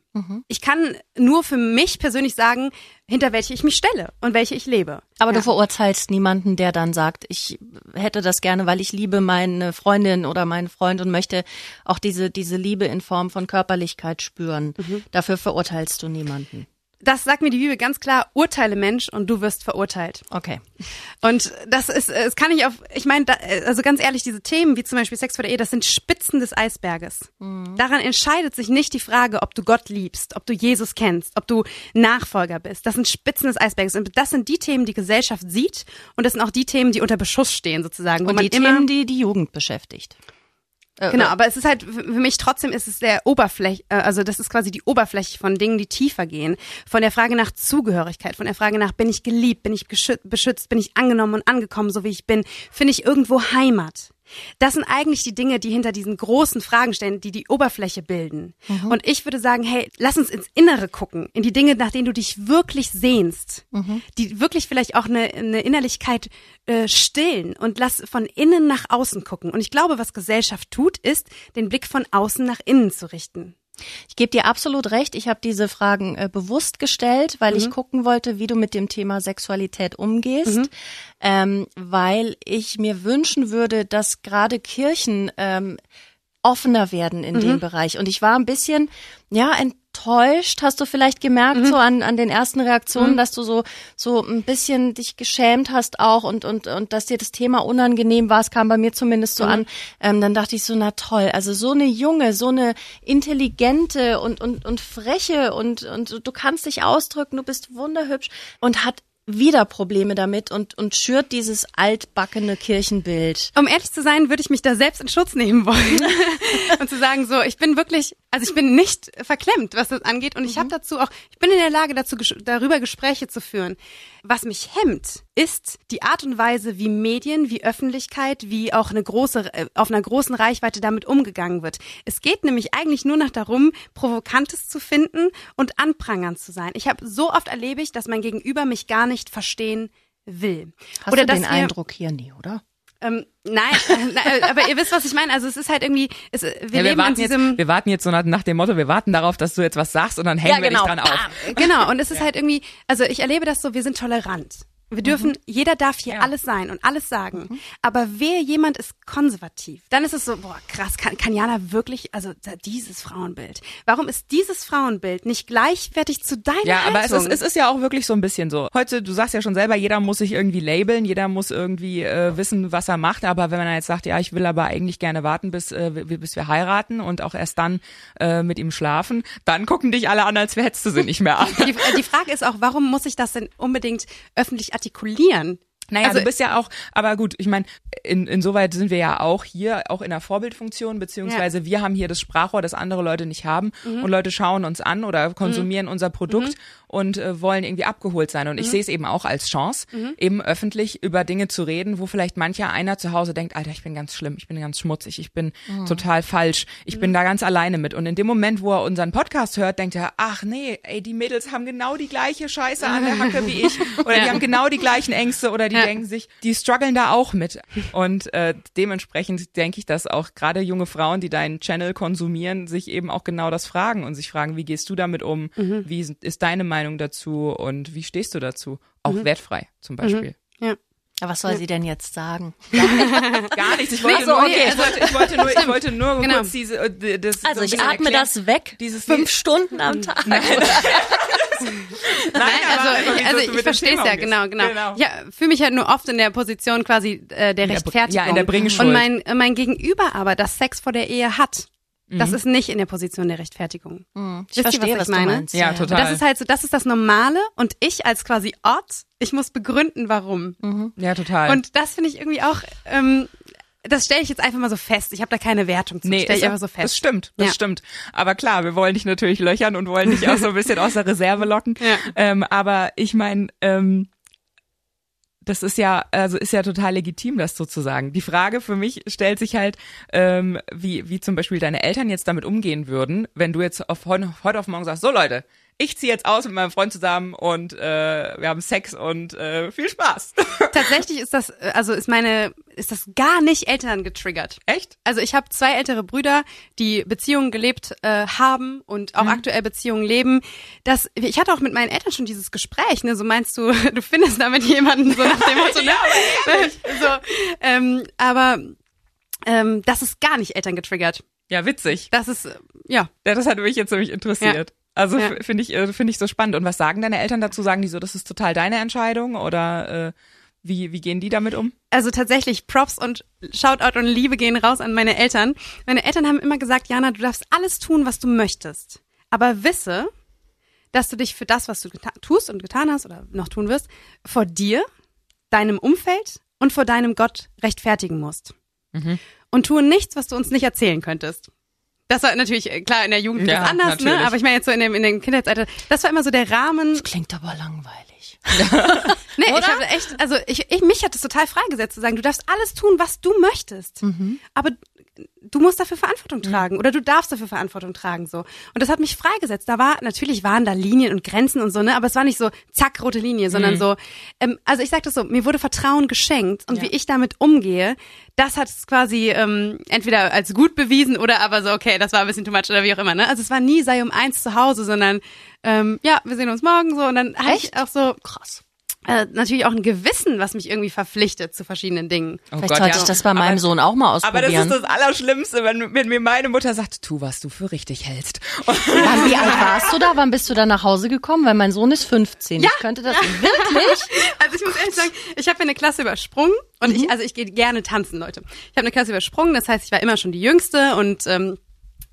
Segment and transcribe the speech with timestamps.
[0.48, 2.70] Ich kann nur für mich persönlich sagen,
[3.08, 5.02] hinter welche ich mich stelle und welche ich lebe.
[5.18, 5.38] Aber ja.
[5.38, 7.58] du verurteilst niemanden, der dann sagt, ich
[7.94, 11.44] hätte das gerne, weil ich liebe meine Freundin oder meinen Freund und möchte
[11.84, 14.74] auch diese, diese Liebe in Form von Körperlichkeit spüren.
[15.10, 16.66] Dafür verurteilst du niemanden.
[17.00, 20.22] Das sagt mir die Bibel ganz klar, urteile Mensch und du wirst verurteilt.
[20.30, 20.60] Okay.
[21.22, 23.26] Und das ist, das kann ich auf, ich meine,
[23.66, 26.40] also ganz ehrlich, diese Themen wie zum Beispiel Sex vor der Ehe, das sind Spitzen
[26.40, 27.30] des Eisberges.
[27.38, 27.76] Mhm.
[27.76, 31.46] Daran entscheidet sich nicht die Frage, ob du Gott liebst, ob du Jesus kennst, ob
[31.46, 32.86] du Nachfolger bist.
[32.86, 33.94] Das sind Spitzen des Eisberges.
[33.94, 35.86] Und das sind die Themen, die Gesellschaft sieht
[36.16, 38.26] und das sind auch die Themen, die unter Beschuss stehen sozusagen.
[38.26, 40.16] Und die Themen, die die Jugend beschäftigt.
[41.00, 41.28] Äh, genau, äh.
[41.28, 44.50] aber es ist halt für mich trotzdem ist es der Oberfläche, äh, also das ist
[44.50, 46.56] quasi die Oberfläche von Dingen, die tiefer gehen.
[46.88, 50.68] Von der Frage nach Zugehörigkeit, von der Frage nach, bin ich geliebt, bin ich beschützt,
[50.68, 54.10] bin ich angenommen und angekommen, so wie ich bin, finde ich irgendwo Heimat.
[54.58, 58.54] Das sind eigentlich die Dinge, die hinter diesen großen Fragen stehen, die die Oberfläche bilden.
[58.68, 58.90] Mhm.
[58.90, 62.06] Und ich würde sagen, hey, lass uns ins Innere gucken, in die Dinge, nach denen
[62.06, 64.02] du dich wirklich sehnst, mhm.
[64.18, 66.28] die wirklich vielleicht auch eine, eine Innerlichkeit
[66.66, 69.50] äh, stillen und lass von innen nach außen gucken.
[69.50, 73.54] Und ich glaube, was Gesellschaft tut, ist, den Blick von außen nach innen zu richten.
[74.08, 75.14] Ich gebe dir absolut recht.
[75.14, 77.58] Ich habe diese Fragen äh, bewusst gestellt, weil mhm.
[77.58, 80.68] ich gucken wollte, wie du mit dem Thema Sexualität umgehst, mhm.
[81.20, 85.76] ähm, weil ich mir wünschen würde, dass gerade Kirchen ähm,
[86.42, 87.40] offener werden in mhm.
[87.40, 87.98] dem Bereich.
[87.98, 88.88] Und ich war ein bisschen,
[89.30, 89.52] ja,
[90.00, 91.66] enttäuscht, hast du vielleicht gemerkt, mhm.
[91.66, 93.16] so an, an den ersten Reaktionen, mhm.
[93.16, 93.64] dass du so,
[93.96, 98.30] so ein bisschen dich geschämt hast auch und, und, und dass dir das Thema unangenehm
[98.30, 98.40] war.
[98.40, 99.50] Es kam bei mir zumindest so mhm.
[99.50, 99.66] an.
[100.00, 104.40] Ähm, dann dachte ich so, na toll, also so eine junge, so eine intelligente und,
[104.40, 108.28] und, und freche und, und du kannst dich ausdrücken, du bist wunderhübsch
[108.60, 113.52] und hat wieder Probleme damit und, und schürt dieses altbackene Kirchenbild.
[113.56, 116.00] Um ehrlich zu sein, würde ich mich da selbst in Schutz nehmen wollen
[116.80, 120.37] und zu sagen, so, ich bin wirklich, also ich bin nicht verklemmt, was das angeht
[120.37, 120.61] und ich mhm.
[120.61, 123.76] habe dazu auch, ich bin in der Lage dazu, darüber Gespräche zu führen.
[124.22, 129.02] Was mich hemmt, ist die Art und Weise, wie Medien, wie Öffentlichkeit, wie auch eine
[129.02, 131.78] große, äh, auf einer großen Reichweite damit umgegangen wird.
[132.04, 136.72] Es geht nämlich eigentlich nur noch darum, Provokantes zu finden und anprangern zu sein.
[136.74, 139.90] Ich habe so oft erlebe ich, dass mein Gegenüber mich gar nicht verstehen
[140.24, 140.72] will.
[141.04, 142.62] Hast oder du den Eindruck hier nie, oder?
[143.02, 143.72] Ähm, nein,
[144.24, 145.32] äh, aber ihr wisst, was ich meine.
[145.32, 147.48] Also es ist halt irgendwie, es, wir, ja, wir leben warten in diesem...
[147.48, 149.76] Jetzt, wir warten jetzt so nach, nach, dem Motto, wir warten darauf, dass du jetzt
[149.76, 150.86] was sagst und dann hängen ja, genau.
[150.86, 151.54] wir dich dran auf.
[151.56, 152.24] Genau, und es ist ja.
[152.24, 154.66] halt irgendwie, also ich erlebe das so, wir sind tolerant.
[154.90, 155.37] Wir dürfen, mhm.
[155.46, 156.20] jeder darf hier ja.
[156.20, 157.46] alles sein und alles sagen.
[157.48, 157.59] Mhm.
[157.81, 162.12] Aber wer jemand ist konservativ, dann ist es so, boah, krass, kann, kann Jana wirklich,
[162.12, 162.33] also
[162.64, 163.61] dieses Frauenbild.
[163.87, 166.96] Warum ist dieses Frauenbild nicht gleichwertig zu deiner Ja, Haltung?
[166.96, 168.68] aber es ist, es ist ja auch wirklich so ein bisschen so.
[168.74, 172.37] Heute, du sagst ja schon selber, jeder muss sich irgendwie labeln, jeder muss irgendwie äh,
[172.37, 173.24] wissen, was er macht.
[173.24, 176.35] Aber wenn man jetzt sagt, ja, ich will aber eigentlich gerne warten, bis, äh, bis
[176.35, 177.81] wir heiraten und auch erst dann
[178.18, 181.38] äh, mit ihm schlafen, dann gucken dich alle an, als hättest du sie nicht mehr
[181.38, 181.48] an.
[181.66, 185.58] Die, die Frage ist auch, warum muss ich das denn unbedingt öffentlich artikulieren.
[185.92, 187.64] Naja, also, du bist ja auch, aber gut, ich meine,
[188.04, 191.64] in, insoweit sind wir ja auch hier, auch in der Vorbildfunktion, beziehungsweise ja.
[191.64, 194.04] wir haben hier das Sprachrohr, das andere Leute nicht haben mhm.
[194.04, 195.92] und Leute schauen uns an oder konsumieren mhm.
[195.92, 198.48] unser Produkt mhm und äh, wollen irgendwie abgeholt sein.
[198.48, 198.70] Und ich mhm.
[198.70, 200.14] sehe es eben auch als Chance, mhm.
[200.18, 203.85] eben öffentlich über Dinge zu reden, wo vielleicht mancher einer zu Hause denkt, Alter, ich
[203.85, 205.87] bin ganz schlimm, ich bin ganz schmutzig, ich bin mhm.
[205.87, 207.14] total falsch, ich bin mhm.
[207.14, 207.94] da ganz alleine mit.
[207.94, 211.14] Und in dem Moment, wo er unseren Podcast hört, denkt er, ach nee, ey, die
[211.14, 213.79] Mädels haben genau die gleiche Scheiße an der Hacke wie ich.
[214.00, 214.24] Oder ja.
[214.24, 215.85] die haben genau die gleichen Ängste oder die ja.
[215.85, 217.61] denken sich, die strugglen da auch mit.
[217.92, 222.88] Und äh, dementsprechend denke ich, dass auch gerade junge Frauen, die deinen Channel konsumieren, sich
[222.88, 225.50] eben auch genau das fragen und sich fragen, wie gehst du damit um?
[225.57, 225.85] Mhm.
[225.87, 226.79] Wie ist deine Meinung?
[226.80, 228.78] Meinung dazu und wie stehst du dazu?
[229.02, 229.24] Auch mhm.
[229.24, 230.34] wertfrei zum Beispiel.
[230.58, 230.66] Mhm.
[230.66, 230.74] Ja.
[231.20, 231.56] Aber was soll ja.
[231.58, 232.54] sie denn jetzt sagen?
[232.72, 233.56] Gar, nicht.
[233.56, 233.92] Gar nichts.
[233.92, 234.68] Ich wollte, so, nur, okay.
[234.68, 236.34] ich wollte, ich wollte nur, ich wollte nur genau.
[236.36, 238.12] kurz diese, äh, das Also so ich atme erklären.
[238.14, 238.76] das weg.
[238.80, 240.26] Dieses fünf Stunden am Tag.
[240.26, 240.42] Nein.
[242.32, 242.42] Nein,
[242.78, 244.94] also, ich, also ich verstehe es ja, genau, genau, genau.
[244.96, 248.24] Ja, fühle mich halt nur oft in der Position quasi äh, der Rechtfertigung.
[248.24, 248.88] Ja, in der Bringschuld.
[248.88, 251.68] Und mein, mein Gegenüber aber, das Sex vor der Ehe hat,
[252.10, 252.34] das mhm.
[252.36, 254.04] ist nicht in der Position der Rechtfertigung.
[254.14, 254.46] Mhm.
[254.50, 255.32] Ich Wisst verstehe, ihr, was, was ich meine?
[255.32, 255.98] Meinst, ja, ja, total.
[255.98, 259.32] Und das ist halt so, das ist das Normale und ich als quasi Ort, ich
[259.32, 260.56] muss begründen, warum.
[260.60, 260.92] Mhm.
[260.96, 261.50] Ja, total.
[261.50, 263.28] Und das finde ich irgendwie auch, ähm,
[263.82, 265.12] das stelle ich jetzt einfach mal so fest.
[265.12, 266.08] Ich habe da keine Wertung zu.
[266.08, 266.84] Nee, stelle ich einfach so fest.
[266.84, 267.52] Das stimmt, das ja.
[267.54, 267.82] stimmt.
[268.12, 270.94] Aber klar, wir wollen dich natürlich löchern und wollen dich auch so ein bisschen aus
[270.94, 271.74] der Reserve locken.
[271.80, 271.96] Ja.
[272.16, 274.08] Ähm, aber ich meine, ähm,
[275.50, 278.12] das ist ja, also ist ja total legitim, das sozusagen.
[278.12, 279.76] Die Frage für mich stellt sich halt,
[280.12, 284.06] ähm, wie, wie zum Beispiel deine Eltern jetzt damit umgehen würden, wenn du jetzt auf,
[284.06, 285.44] heute auf morgen sagst, so Leute,
[285.80, 289.72] ich ziehe jetzt aus mit meinem Freund zusammen und äh, wir haben Sex und äh,
[289.72, 290.34] viel Spaß.
[290.72, 294.58] Tatsächlich ist das, äh, also ist meine, ist das gar nicht Eltern getriggert.
[294.66, 294.98] Echt?
[295.04, 296.44] Also ich habe zwei ältere Brüder,
[296.78, 299.30] die Beziehungen gelebt äh, haben und auch mhm.
[299.30, 300.42] aktuell Beziehungen leben.
[300.84, 303.02] Das, ich hatte auch mit meinen Eltern schon dieses Gespräch.
[303.02, 303.16] Ne?
[303.16, 305.92] So meinst du, du findest damit jemanden so nach dem Motto, ne?
[306.46, 306.68] ja,
[307.00, 307.26] so,
[307.62, 308.58] ähm, aber
[309.46, 311.24] ähm, das ist gar nicht Eltern getriggert.
[311.48, 312.08] Ja, witzig.
[312.10, 312.46] Das ist,
[312.86, 313.08] ja.
[313.26, 314.70] Ja, das hat mich jetzt nämlich interessiert.
[314.70, 314.76] Ja.
[314.94, 315.31] Also Ja.
[315.40, 316.57] finde ich, äh, finde ich so spannend.
[316.57, 317.62] Und was sagen deine Eltern dazu?
[317.62, 320.12] Sagen die so, das ist total deine Entscheidung oder äh,
[320.62, 321.72] wie, wie gehen die damit um?
[321.90, 325.55] Also tatsächlich Props und Shoutout und Liebe gehen raus an meine Eltern.
[325.87, 329.00] Meine Eltern haben immer gesagt, Jana, du darfst alles tun, was du möchtest.
[329.31, 330.09] Aber wisse,
[330.92, 331.88] dass du dich für das, was du
[332.20, 333.88] tust und getan hast oder noch tun wirst,
[334.26, 334.85] vor dir,
[335.48, 338.55] deinem Umfeld und vor deinem Gott rechtfertigen musst.
[339.50, 341.50] Und tue nichts, was du uns nicht erzählen könntest.
[342.10, 344.12] Das war natürlich, äh, klar, in der Jugend Ja, ist anders, natürlich.
[344.18, 344.26] ne?
[344.26, 346.50] Aber ich meine jetzt so in dem, in dem Kindheitsalter, das war immer so der
[346.50, 348.38] Rahmen, Klingt aber langweilig.
[349.36, 349.60] Nee, Oder?
[349.60, 352.42] ich habe echt, also ich, ich, mich hat es total freigesetzt zu sagen, du darfst
[352.46, 354.02] alles tun, was du möchtest.
[354.54, 354.70] Aber
[355.42, 358.38] du musst dafür Verantwortung tragen oder du darfst dafür Verantwortung tragen so.
[358.38, 359.68] Und das hat mich freigesetzt.
[359.68, 362.38] Da war natürlich waren da Linien und Grenzen und so, ne, aber es war nicht
[362.38, 363.96] so zack rote Linie, sondern so
[364.40, 367.96] ähm, also ich sag das so, mir wurde Vertrauen geschenkt und wie ich damit umgehe,
[368.37, 372.20] das hat es quasi ähm, entweder als gut bewiesen oder aber so okay, das war
[372.20, 373.28] ein bisschen too much oder wie auch immer, ne?
[373.28, 375.20] Also es war nie sei um eins zu Hause, sondern
[375.62, 378.64] ähm, ja, wir sehen uns morgen so und dann hatte ich auch so Krass.
[379.06, 382.38] Äh, natürlich auch ein Gewissen, was mich irgendwie verpflichtet zu verschiedenen Dingen.
[382.52, 384.62] Oh Vielleicht sollte ich das bei meinem Sohn auch mal Aber das ausprobieren.
[384.62, 388.40] ist das Allerschlimmste, wenn, wenn mir meine Mutter sagt, tu, was du für richtig hältst.
[388.66, 390.12] Und Wann, wie alt warst du da?
[390.16, 391.46] Wann bist du da nach Hause gekommen?
[391.46, 392.62] Weil mein Sohn ist 15.
[392.62, 394.00] Ich könnte das wirklich.
[394.38, 397.44] Also ich muss ehrlich sagen, ich habe eine Klasse übersprungen und ich, also ich gehe
[397.46, 398.42] gerne tanzen, Leute.
[398.50, 401.58] Ich habe eine Klasse übersprungen, das heißt, ich war immer schon die Jüngste und ähm,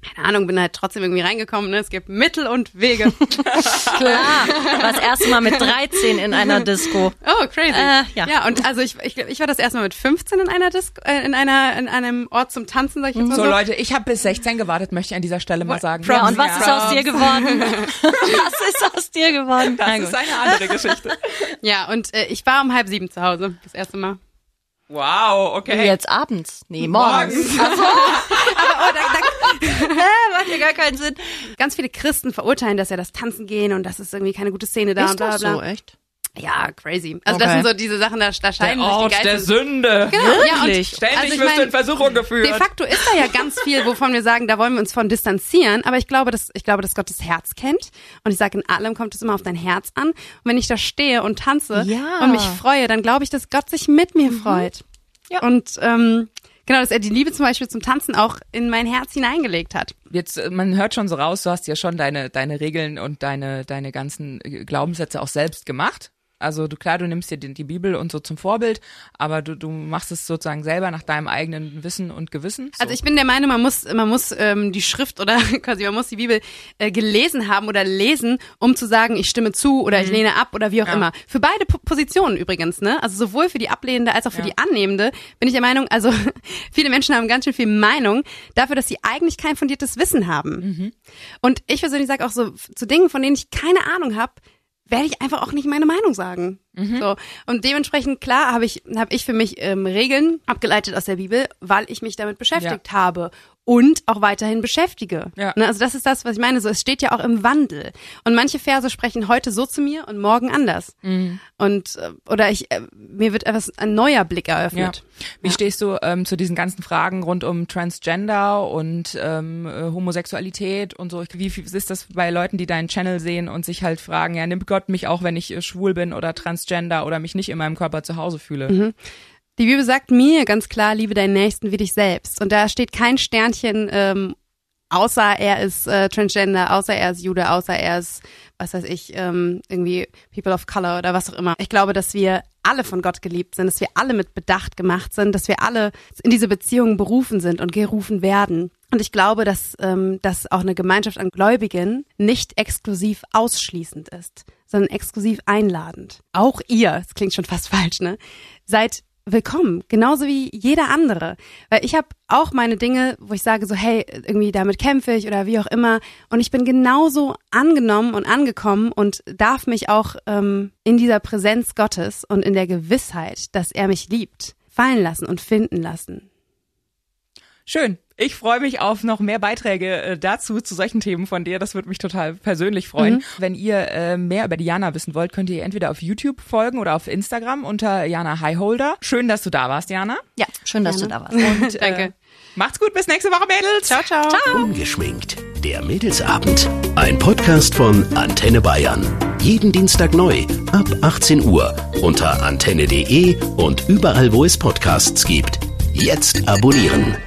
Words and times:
keine 0.01 0.27
Ahnung, 0.27 0.47
bin 0.47 0.59
halt 0.59 0.73
trotzdem 0.73 1.03
irgendwie 1.03 1.21
reingekommen. 1.21 1.71
Ne? 1.71 1.77
Es 1.77 1.89
gibt 1.89 2.09
Mittel 2.09 2.47
und 2.47 2.79
Wege. 2.79 3.11
Klar. 3.97 4.47
War 4.81 4.93
das 4.93 5.01
erste 5.01 5.27
Mal 5.29 5.41
mit 5.41 5.59
13 5.59 6.19
in 6.19 6.33
einer 6.33 6.61
Disco. 6.61 7.11
Oh, 7.25 7.47
crazy. 7.47 7.71
Äh, 7.71 8.03
ja. 8.15 8.27
ja, 8.27 8.47
und 8.47 8.65
also 8.65 8.81
ich, 8.81 8.95
ich, 9.03 9.17
ich 9.17 9.39
war 9.39 9.47
das 9.47 9.59
erste 9.59 9.77
Mal 9.77 9.83
mit 9.83 9.93
15 9.93 10.39
in 10.39 10.49
einer 10.49 10.69
Disco, 10.69 11.01
äh, 11.03 11.25
in 11.25 11.33
einer 11.33 11.77
in 11.77 11.87
einem 11.87 12.27
Ort 12.31 12.51
zum 12.51 12.67
Tanzen, 12.67 13.01
sag 13.01 13.11
ich 13.11 13.15
jetzt 13.15 13.27
mal 13.27 13.35
so, 13.35 13.43
so. 13.43 13.49
Leute, 13.49 13.73
ich 13.73 13.93
habe 13.93 14.05
bis 14.05 14.23
16 14.23 14.57
gewartet, 14.57 14.91
möchte 14.91 15.13
ich 15.13 15.15
an 15.15 15.21
dieser 15.21 15.39
Stelle 15.39 15.65
mal 15.65 15.79
sagen. 15.79 16.03
Ja, 16.03 16.27
und 16.27 16.37
was 16.37 16.57
ist 16.57 16.69
aus 16.69 16.89
dir 16.89 17.03
geworden? 17.03 17.61
Was 17.61 18.69
ist 18.69 18.95
aus 18.95 19.11
dir 19.11 19.31
geworden? 19.31 19.77
Das 19.77 19.87
Na 19.87 19.95
ist 19.97 20.15
eine 20.15 20.51
andere 20.51 20.67
Geschichte. 20.67 21.11
Ja, 21.61 21.91
und 21.91 22.13
äh, 22.13 22.25
ich 22.27 22.45
war 22.45 22.61
um 22.61 22.73
halb 22.73 22.87
sieben 22.87 23.09
zu 23.09 23.21
Hause, 23.21 23.55
das 23.63 23.73
erste 23.73 23.97
Mal. 23.97 24.17
Wow, 24.89 25.55
okay. 25.57 25.85
Jetzt 25.85 26.07
abends? 26.07 26.61
Nee, 26.69 26.87
morgens. 26.87 27.35
Morgens. 27.35 27.59
Aber 27.59 28.89
oh, 28.89 28.93
da, 28.93 29.01
da, 29.13 29.67
macht 30.37 30.47
ja 30.49 30.57
gar 30.57 30.73
keinen 30.73 30.97
Sinn. 30.97 31.15
ganz 31.57 31.75
viele 31.75 31.89
Christen 31.89 32.31
verurteilen, 32.31 32.77
dass 32.77 32.89
ja 32.89 32.95
das 32.95 33.11
Tanzen 33.11 33.47
gehen 33.47 33.73
und 33.73 33.83
das 33.83 33.99
ist 33.99 34.13
irgendwie 34.13 34.33
keine 34.33 34.51
gute 34.51 34.65
Szene 34.65 34.93
da 34.93 35.03
und 35.03 35.09
Ist 35.11 35.17
bla 35.17 35.31
das 35.31 35.41
bla 35.41 35.51
so, 35.51 35.57
bla. 35.59 35.69
echt? 35.69 35.97
Ja, 36.39 36.71
crazy. 36.71 37.19
Also 37.25 37.39
das 37.39 37.47
Okay. 37.49 37.61
sind 37.61 37.67
so 37.71 37.73
diese 37.77 37.97
Sachen, 37.97 38.19
da, 38.19 38.29
da 38.31 38.37
Der 38.39 38.53
scheiden 38.53 38.79
sich 38.79 38.87
die 38.87 38.93
Ort 38.93 39.23
der. 39.23 39.39
Sünde. 39.39 40.07
Genau, 40.11 40.23
ja, 40.23 40.29
und, 40.61 40.67
Wirklich? 40.67 40.87
Ständig 40.89 41.17
also 41.19 41.33
ich 41.33 41.39
wirst 41.39 41.57
du 41.57 41.61
in 41.63 41.71
Versuchung 41.71 42.13
geführt. 42.13 42.47
De 42.47 42.53
facto 42.53 42.83
ist 42.83 43.01
da 43.11 43.17
ja 43.17 43.27
ganz 43.27 43.59
viel, 43.61 43.85
wovon 43.85 44.13
wir 44.13 44.21
sagen, 44.23 44.47
da 44.47 44.57
wollen 44.57 44.73
wir 44.73 44.79
uns 44.79 44.93
von 44.93 45.09
distanzieren. 45.09 45.83
Aber 45.85 45.97
ich 45.97 46.07
glaube, 46.07 46.31
dass 46.31 46.49
ich 46.53 46.63
glaube, 46.63 46.81
dass 46.81 46.95
Gott 46.95 47.09
das 47.09 47.21
Herz 47.21 47.55
kennt. 47.55 47.89
Und 48.23 48.31
ich 48.31 48.37
sage, 48.37 48.57
in 48.59 48.69
allem 48.69 48.93
kommt 48.93 49.15
es 49.15 49.21
immer 49.21 49.33
auf 49.35 49.41
dein 49.43 49.55
Herz 49.55 49.89
an. 49.95 50.09
Und 50.09 50.15
wenn 50.43 50.57
ich 50.57 50.67
da 50.67 50.77
stehe 50.77 51.23
und 51.23 51.39
tanze 51.39 51.83
Ja. 51.85 52.19
und 52.23 52.31
mich 52.31 52.41
freue, 52.41 52.87
dann 52.87 53.01
glaube 53.01 53.23
ich, 53.23 53.29
dass 53.29 53.49
Gott 53.49 53.69
sich 53.69 53.87
mit 53.87 54.15
mir 54.15 54.31
freut. 54.31 54.83
Ja. 55.29 55.41
Und 55.41 55.71
ähm, 55.81 56.29
genau, 56.65 56.79
dass 56.79 56.91
er 56.91 56.99
die 56.99 57.09
Liebe 57.09 57.31
zum 57.33 57.45
Beispiel 57.45 57.67
zum 57.67 57.81
Tanzen 57.81 58.15
auch 58.15 58.37
in 58.51 58.69
mein 58.69 58.85
Herz 58.85 59.13
hineingelegt 59.13 59.75
hat. 59.75 59.93
Jetzt, 60.11 60.37
äh, 60.37 60.49
man 60.49 60.75
hört 60.77 60.93
schon 60.93 61.07
so 61.09 61.15
raus, 61.15 61.43
du 61.43 61.49
hast 61.49 61.67
ja 61.67 61.75
schon 61.75 61.97
deine, 61.97 62.29
deine 62.29 62.59
Regeln 62.61 62.97
und 62.97 63.23
deine, 63.23 63.65
deine 63.65 63.91
ganzen 63.91 64.39
äh, 64.43 64.63
Glaubenssätze 64.65 65.21
auch 65.21 65.27
selbst 65.27 65.65
gemacht. 65.65 66.11
Also 66.39 66.67
du 66.67 66.75
klar, 66.77 66.97
du 66.97 67.07
nimmst 67.07 67.31
dir 67.31 67.37
die, 67.37 67.53
die 67.53 67.63
Bibel 67.63 67.95
und 67.95 68.11
so 68.11 68.19
zum 68.19 68.37
Vorbild, 68.37 68.79
aber 69.17 69.41
du, 69.41 69.55
du 69.55 69.69
machst 69.69 70.11
es 70.11 70.27
sozusagen 70.27 70.63
selber 70.63 70.91
nach 70.91 71.01
deinem 71.03 71.27
eigenen 71.27 71.83
Wissen 71.83 72.11
und 72.11 72.29
Gewissen. 72.31 72.71
So. 72.77 72.81
Also 72.83 72.93
ich 72.93 73.01
bin 73.01 73.15
der 73.15 73.25
Meinung, 73.25 73.49
man 73.49 73.61
muss, 73.61 73.85
man 73.91 74.07
muss 74.07 74.33
ähm, 74.37 74.71
die 74.71 74.81
Schrift 74.81 75.19
oder 75.19 75.37
quasi 75.61 75.83
man 75.85 75.95
muss 75.95 76.07
die 76.09 76.17
Bibel 76.17 76.39
äh, 76.77 76.91
gelesen 76.91 77.47
haben 77.47 77.67
oder 77.67 77.83
lesen, 77.83 78.37
um 78.59 78.75
zu 78.75 78.85
sagen, 78.87 79.15
ich 79.15 79.29
stimme 79.29 79.51
zu 79.51 79.81
oder 79.83 80.01
ich 80.01 80.11
lehne 80.11 80.35
ab 80.35 80.49
oder 80.53 80.71
wie 80.71 80.81
auch 80.83 80.87
Mhm. 80.87 80.91
Ja. 80.91 80.95
immer. 80.97 81.11
Für 81.27 81.39
beide 81.39 81.65
Po- 81.65 81.79
Positionen 81.83 82.37
übrigens, 82.37 82.81
ne? 82.81 83.01
Also 83.01 83.17
sowohl 83.17 83.49
für 83.49 83.57
die 83.57 83.69
ablehnende 83.69 84.13
als 84.13 84.27
auch 84.27 84.31
für 84.31 84.39
Ja. 84.41 84.45
die 84.47 84.57
annehmende 84.57 85.11
bin 85.39 85.47
ich 85.47 85.53
der 85.53 85.61
Meinung, 85.61 85.87
also 85.89 86.11
viele 86.71 86.89
Menschen 86.89 87.15
haben 87.15 87.27
ganz 87.27 87.45
schön 87.45 87.53
viel 87.53 87.65
Meinung 87.67 88.23
dafür, 88.55 88.75
dass 88.75 88.87
sie 88.87 88.97
eigentlich 89.01 89.37
kein 89.37 89.55
fundiertes 89.55 89.97
Wissen 89.97 90.27
haben. 90.27 90.51
Mhm. 90.59 90.91
Und 91.41 91.63
ich 91.67 91.81
persönlich 91.81 92.07
sage 92.07 92.25
auch 92.25 92.31
so 92.31 92.51
zu 92.51 92.85
Dingen, 92.85 93.09
von 93.09 93.21
denen 93.21 93.35
ich 93.35 93.49
keine 93.49 93.79
Ahnung 93.95 94.15
habe, 94.15 94.33
werde 94.89 95.05
ich 95.05 95.21
einfach 95.21 95.41
auch 95.41 95.51
nicht 95.51 95.67
meine 95.67 95.85
Meinung 95.85 96.13
sagen. 96.13 96.59
Mhm. 96.73 96.99
So 96.99 97.15
und 97.45 97.63
dementsprechend 97.65 98.21
klar 98.21 98.53
habe 98.53 98.65
ich 98.65 98.83
habe 98.95 99.13
ich 99.13 99.25
für 99.25 99.33
mich 99.33 99.55
ähm, 99.57 99.85
Regeln 99.85 100.41
abgeleitet 100.45 100.95
aus 100.95 101.05
der 101.05 101.17
Bibel, 101.17 101.47
weil 101.59 101.85
ich 101.89 102.01
mich 102.01 102.15
damit 102.15 102.37
beschäftigt 102.37 102.91
habe 102.91 103.31
und 103.67 104.01
auch 104.05 104.21
weiterhin 104.21 104.61
beschäftige. 104.61 105.25
Ja. 105.35 105.51
Ne, 105.57 105.67
also 105.67 105.77
das 105.77 105.93
ist 105.93 106.05
das, 106.05 106.23
was 106.23 106.37
ich 106.37 106.41
meine. 106.41 106.61
So 106.61 106.69
es 106.69 106.79
steht 106.79 107.01
ja 107.01 107.11
auch 107.11 107.19
im 107.21 107.43
Wandel 107.43 107.91
und 108.23 108.33
manche 108.33 108.59
Verse 108.59 108.89
sprechen 108.89 109.27
heute 109.27 109.51
so 109.51 109.65
zu 109.65 109.81
mir 109.81 110.07
und 110.07 110.19
morgen 110.19 110.49
anders. 110.49 110.95
Mhm. 111.01 111.41
Und 111.57 111.97
äh, 111.97 112.11
oder 112.31 112.49
ich 112.49 112.71
äh, 112.71 112.79
mir 112.95 113.33
wird 113.33 113.45
etwas 113.45 113.77
ein 113.77 113.93
neuer 113.93 114.23
Blick 114.23 114.47
Ja. 114.47 114.59
eröffnet. 114.61 115.03
Wie 115.41 115.51
stehst 115.51 115.81
du 115.81 115.97
ähm, 116.01 116.25
zu 116.25 116.37
diesen 116.37 116.55
ganzen 116.55 116.81
Fragen 116.81 117.23
rund 117.23 117.43
um 117.43 117.67
Transgender 117.67 118.69
und 118.69 119.17
ähm, 119.21 119.65
äh, 119.65 119.91
Homosexualität 119.91 120.93
und 120.93 121.11
so? 121.11 121.25
Wie 121.33 121.47
ist 121.47 121.89
das 121.89 122.07
bei 122.13 122.29
Leuten, 122.29 122.57
die 122.57 122.67
deinen 122.67 122.87
Channel 122.87 123.19
sehen 123.19 123.49
und 123.49 123.65
sich 123.65 123.83
halt 123.83 123.99
fragen, 123.99 124.35
ja, 124.35 124.47
nimmt 124.47 124.65
Gott 124.65 124.87
mich 124.87 125.07
auch, 125.07 125.23
wenn 125.23 125.35
ich 125.35 125.53
schwul 125.65 125.93
bin 125.93 126.13
oder 126.13 126.33
transgender 126.33 127.05
oder 127.05 127.19
mich 127.19 127.35
nicht 127.35 127.49
in 127.49 127.57
meinem 127.57 127.75
Körper 127.75 128.01
zu 128.03 128.15
Hause 128.15 128.39
fühle? 128.39 128.69
Mhm. 128.71 128.93
Die 129.59 129.65
Bibel 129.65 129.83
sagt 129.83 130.11
mir 130.11 130.45
ganz 130.45 130.69
klar, 130.69 130.93
liebe 130.93 131.15
deinen 131.15 131.33
Nächsten 131.33 131.71
wie 131.71 131.77
dich 131.77 131.93
selbst. 131.93 132.41
Und 132.41 132.51
da 132.51 132.69
steht 132.69 132.91
kein 132.91 133.17
Sternchen, 133.17 133.89
ähm, 133.91 134.35
außer 134.89 135.39
er 135.39 135.63
ist 135.63 135.87
äh, 135.87 136.09
Transgender, 136.09 136.75
außer 136.75 136.93
er 136.93 137.09
ist 137.09 137.23
Jude, 137.23 137.49
außer 137.49 137.73
er 137.73 137.97
ist, 137.97 138.21
was 138.59 138.75
weiß 138.75 138.83
ich, 138.83 139.13
ähm, 139.15 139.61
irgendwie 139.67 140.07
People 140.31 140.53
of 140.53 140.67
Color 140.67 140.99
oder 140.99 141.15
was 141.15 141.33
auch 141.33 141.37
immer. 141.39 141.55
Ich 141.57 141.69
glaube, 141.69 141.93
dass 141.93 142.13
wir 142.13 142.43
alle 142.61 142.83
von 142.83 143.01
Gott 143.01 143.23
geliebt 143.23 143.55
sind, 143.55 143.65
dass 143.65 143.81
wir 143.81 143.87
alle 143.95 144.13
mit 144.13 144.35
Bedacht 144.35 144.77
gemacht 144.77 145.11
sind, 145.15 145.33
dass 145.33 145.47
wir 145.47 145.63
alle 145.63 145.91
in 146.21 146.29
diese 146.29 146.47
Beziehungen 146.47 146.95
berufen 146.95 147.39
sind 147.39 147.59
und 147.59 147.71
gerufen 147.71 148.21
werden. 148.21 148.69
Und 148.91 149.01
ich 149.01 149.11
glaube, 149.11 149.43
dass, 149.43 149.73
ähm, 149.79 150.19
dass 150.21 150.51
auch 150.51 150.61
eine 150.61 150.75
Gemeinschaft 150.75 151.17
an 151.17 151.29
Gläubigen 151.29 152.05
nicht 152.19 152.59
exklusiv 152.59 153.23
ausschließend 153.33 154.09
ist, 154.09 154.45
sondern 154.67 154.91
exklusiv 154.91 155.39
einladend. 155.47 156.19
Auch 156.31 156.61
ihr, 156.67 156.91
das 156.91 157.15
klingt 157.15 157.33
schon 157.33 157.45
fast 157.45 157.69
falsch, 157.69 158.01
ne? 158.01 158.19
Seid 158.65 159.03
willkommen, 159.31 159.83
genauso 159.89 160.25
wie 160.25 160.49
jeder 160.53 160.89
andere. 160.89 161.37
Weil 161.69 161.83
ich 161.83 161.95
habe 161.95 162.07
auch 162.27 162.51
meine 162.51 162.77
Dinge, 162.77 163.17
wo 163.19 163.33
ich 163.33 163.43
sage 163.43 163.65
so, 163.65 163.75
hey, 163.75 164.05
irgendwie 164.25 164.51
damit 164.51 164.79
kämpfe 164.79 165.11
ich 165.11 165.27
oder 165.27 165.45
wie 165.45 165.59
auch 165.59 165.67
immer. 165.67 165.99
Und 166.29 166.39
ich 166.39 166.51
bin 166.51 166.65
genauso 166.65 167.35
angenommen 167.51 168.13
und 168.13 168.25
angekommen 168.25 168.91
und 168.91 169.23
darf 169.25 169.67
mich 169.67 169.89
auch 169.89 170.15
ähm, 170.25 170.71
in 170.83 170.97
dieser 170.97 171.19
Präsenz 171.19 171.75
Gottes 171.75 172.23
und 172.23 172.43
in 172.43 172.53
der 172.53 172.67
Gewissheit, 172.67 173.53
dass 173.55 173.71
er 173.71 173.87
mich 173.87 174.09
liebt, 174.09 174.55
fallen 174.69 175.03
lassen 175.03 175.25
und 175.25 175.41
finden 175.41 175.77
lassen. 175.77 176.29
Schön. 177.69 177.97
Ich 178.15 178.33
freue 178.33 178.61
mich 178.61 178.79
auf 178.79 179.03
noch 179.03 179.19
mehr 179.19 179.39
Beiträge 179.39 180.01
äh, 180.01 180.17
dazu, 180.17 180.61
zu 180.61 180.73
solchen 180.73 181.01
Themen 181.01 181.27
von 181.27 181.43
dir. 181.43 181.59
Das 181.59 181.75
würde 181.75 181.89
mich 181.89 181.97
total 181.97 182.33
persönlich 182.33 182.87
freuen. 182.87 183.23
Wenn 183.39 183.55
ihr 183.55 183.91
äh, 183.91 184.17
mehr 184.17 184.45
über 184.45 184.55
Diana 184.55 184.95
wissen 184.95 185.13
wollt, 185.13 185.33
könnt 185.33 185.49
ihr 185.49 185.63
entweder 185.63 185.91
auf 185.91 186.01
YouTube 186.01 186.39
folgen 186.39 186.79
oder 186.79 186.95
auf 186.95 187.07
Instagram 187.07 187.65
unter 187.65 188.05
Jana 188.05 188.39
Highholder. 188.39 188.95
Schön, 189.01 189.27
dass 189.27 189.43
du 189.43 189.49
da 189.49 189.67
warst, 189.67 189.89
Jana. 189.89 190.17
Ja, 190.39 190.45
schön, 190.63 190.85
dass 190.85 190.97
du 190.97 191.07
da 191.07 191.19
warst. 191.19 191.33
Und, 191.33 191.75
äh, 191.75 191.79
Danke. 191.79 192.13
Macht's 192.55 192.79
gut, 192.79 192.93
bis 192.93 193.05
nächste 193.07 193.29
Woche, 193.29 193.45
Mädels. 193.47 193.87
Ciao, 193.87 194.01
ciao. 194.01 194.23
Ungeschminkt. 194.55 195.35
Der 195.61 195.83
Mädelsabend. 195.83 196.69
Ein 196.95 197.19
Podcast 197.19 197.75
von 197.75 198.05
Antenne 198.15 198.61
Bayern. 198.61 199.05
Jeden 199.41 199.73
Dienstag 199.73 200.13
neu 200.13 200.43
ab 200.71 200.87
18 201.01 201.43
Uhr 201.43 201.75
unter 202.01 202.41
antenne.de 202.41 203.35
und 203.57 203.89
überall, 203.89 204.31
wo 204.31 204.45
es 204.45 204.57
Podcasts 204.57 205.25
gibt. 205.25 205.59
Jetzt 205.93 206.47
abonnieren. 206.47 207.17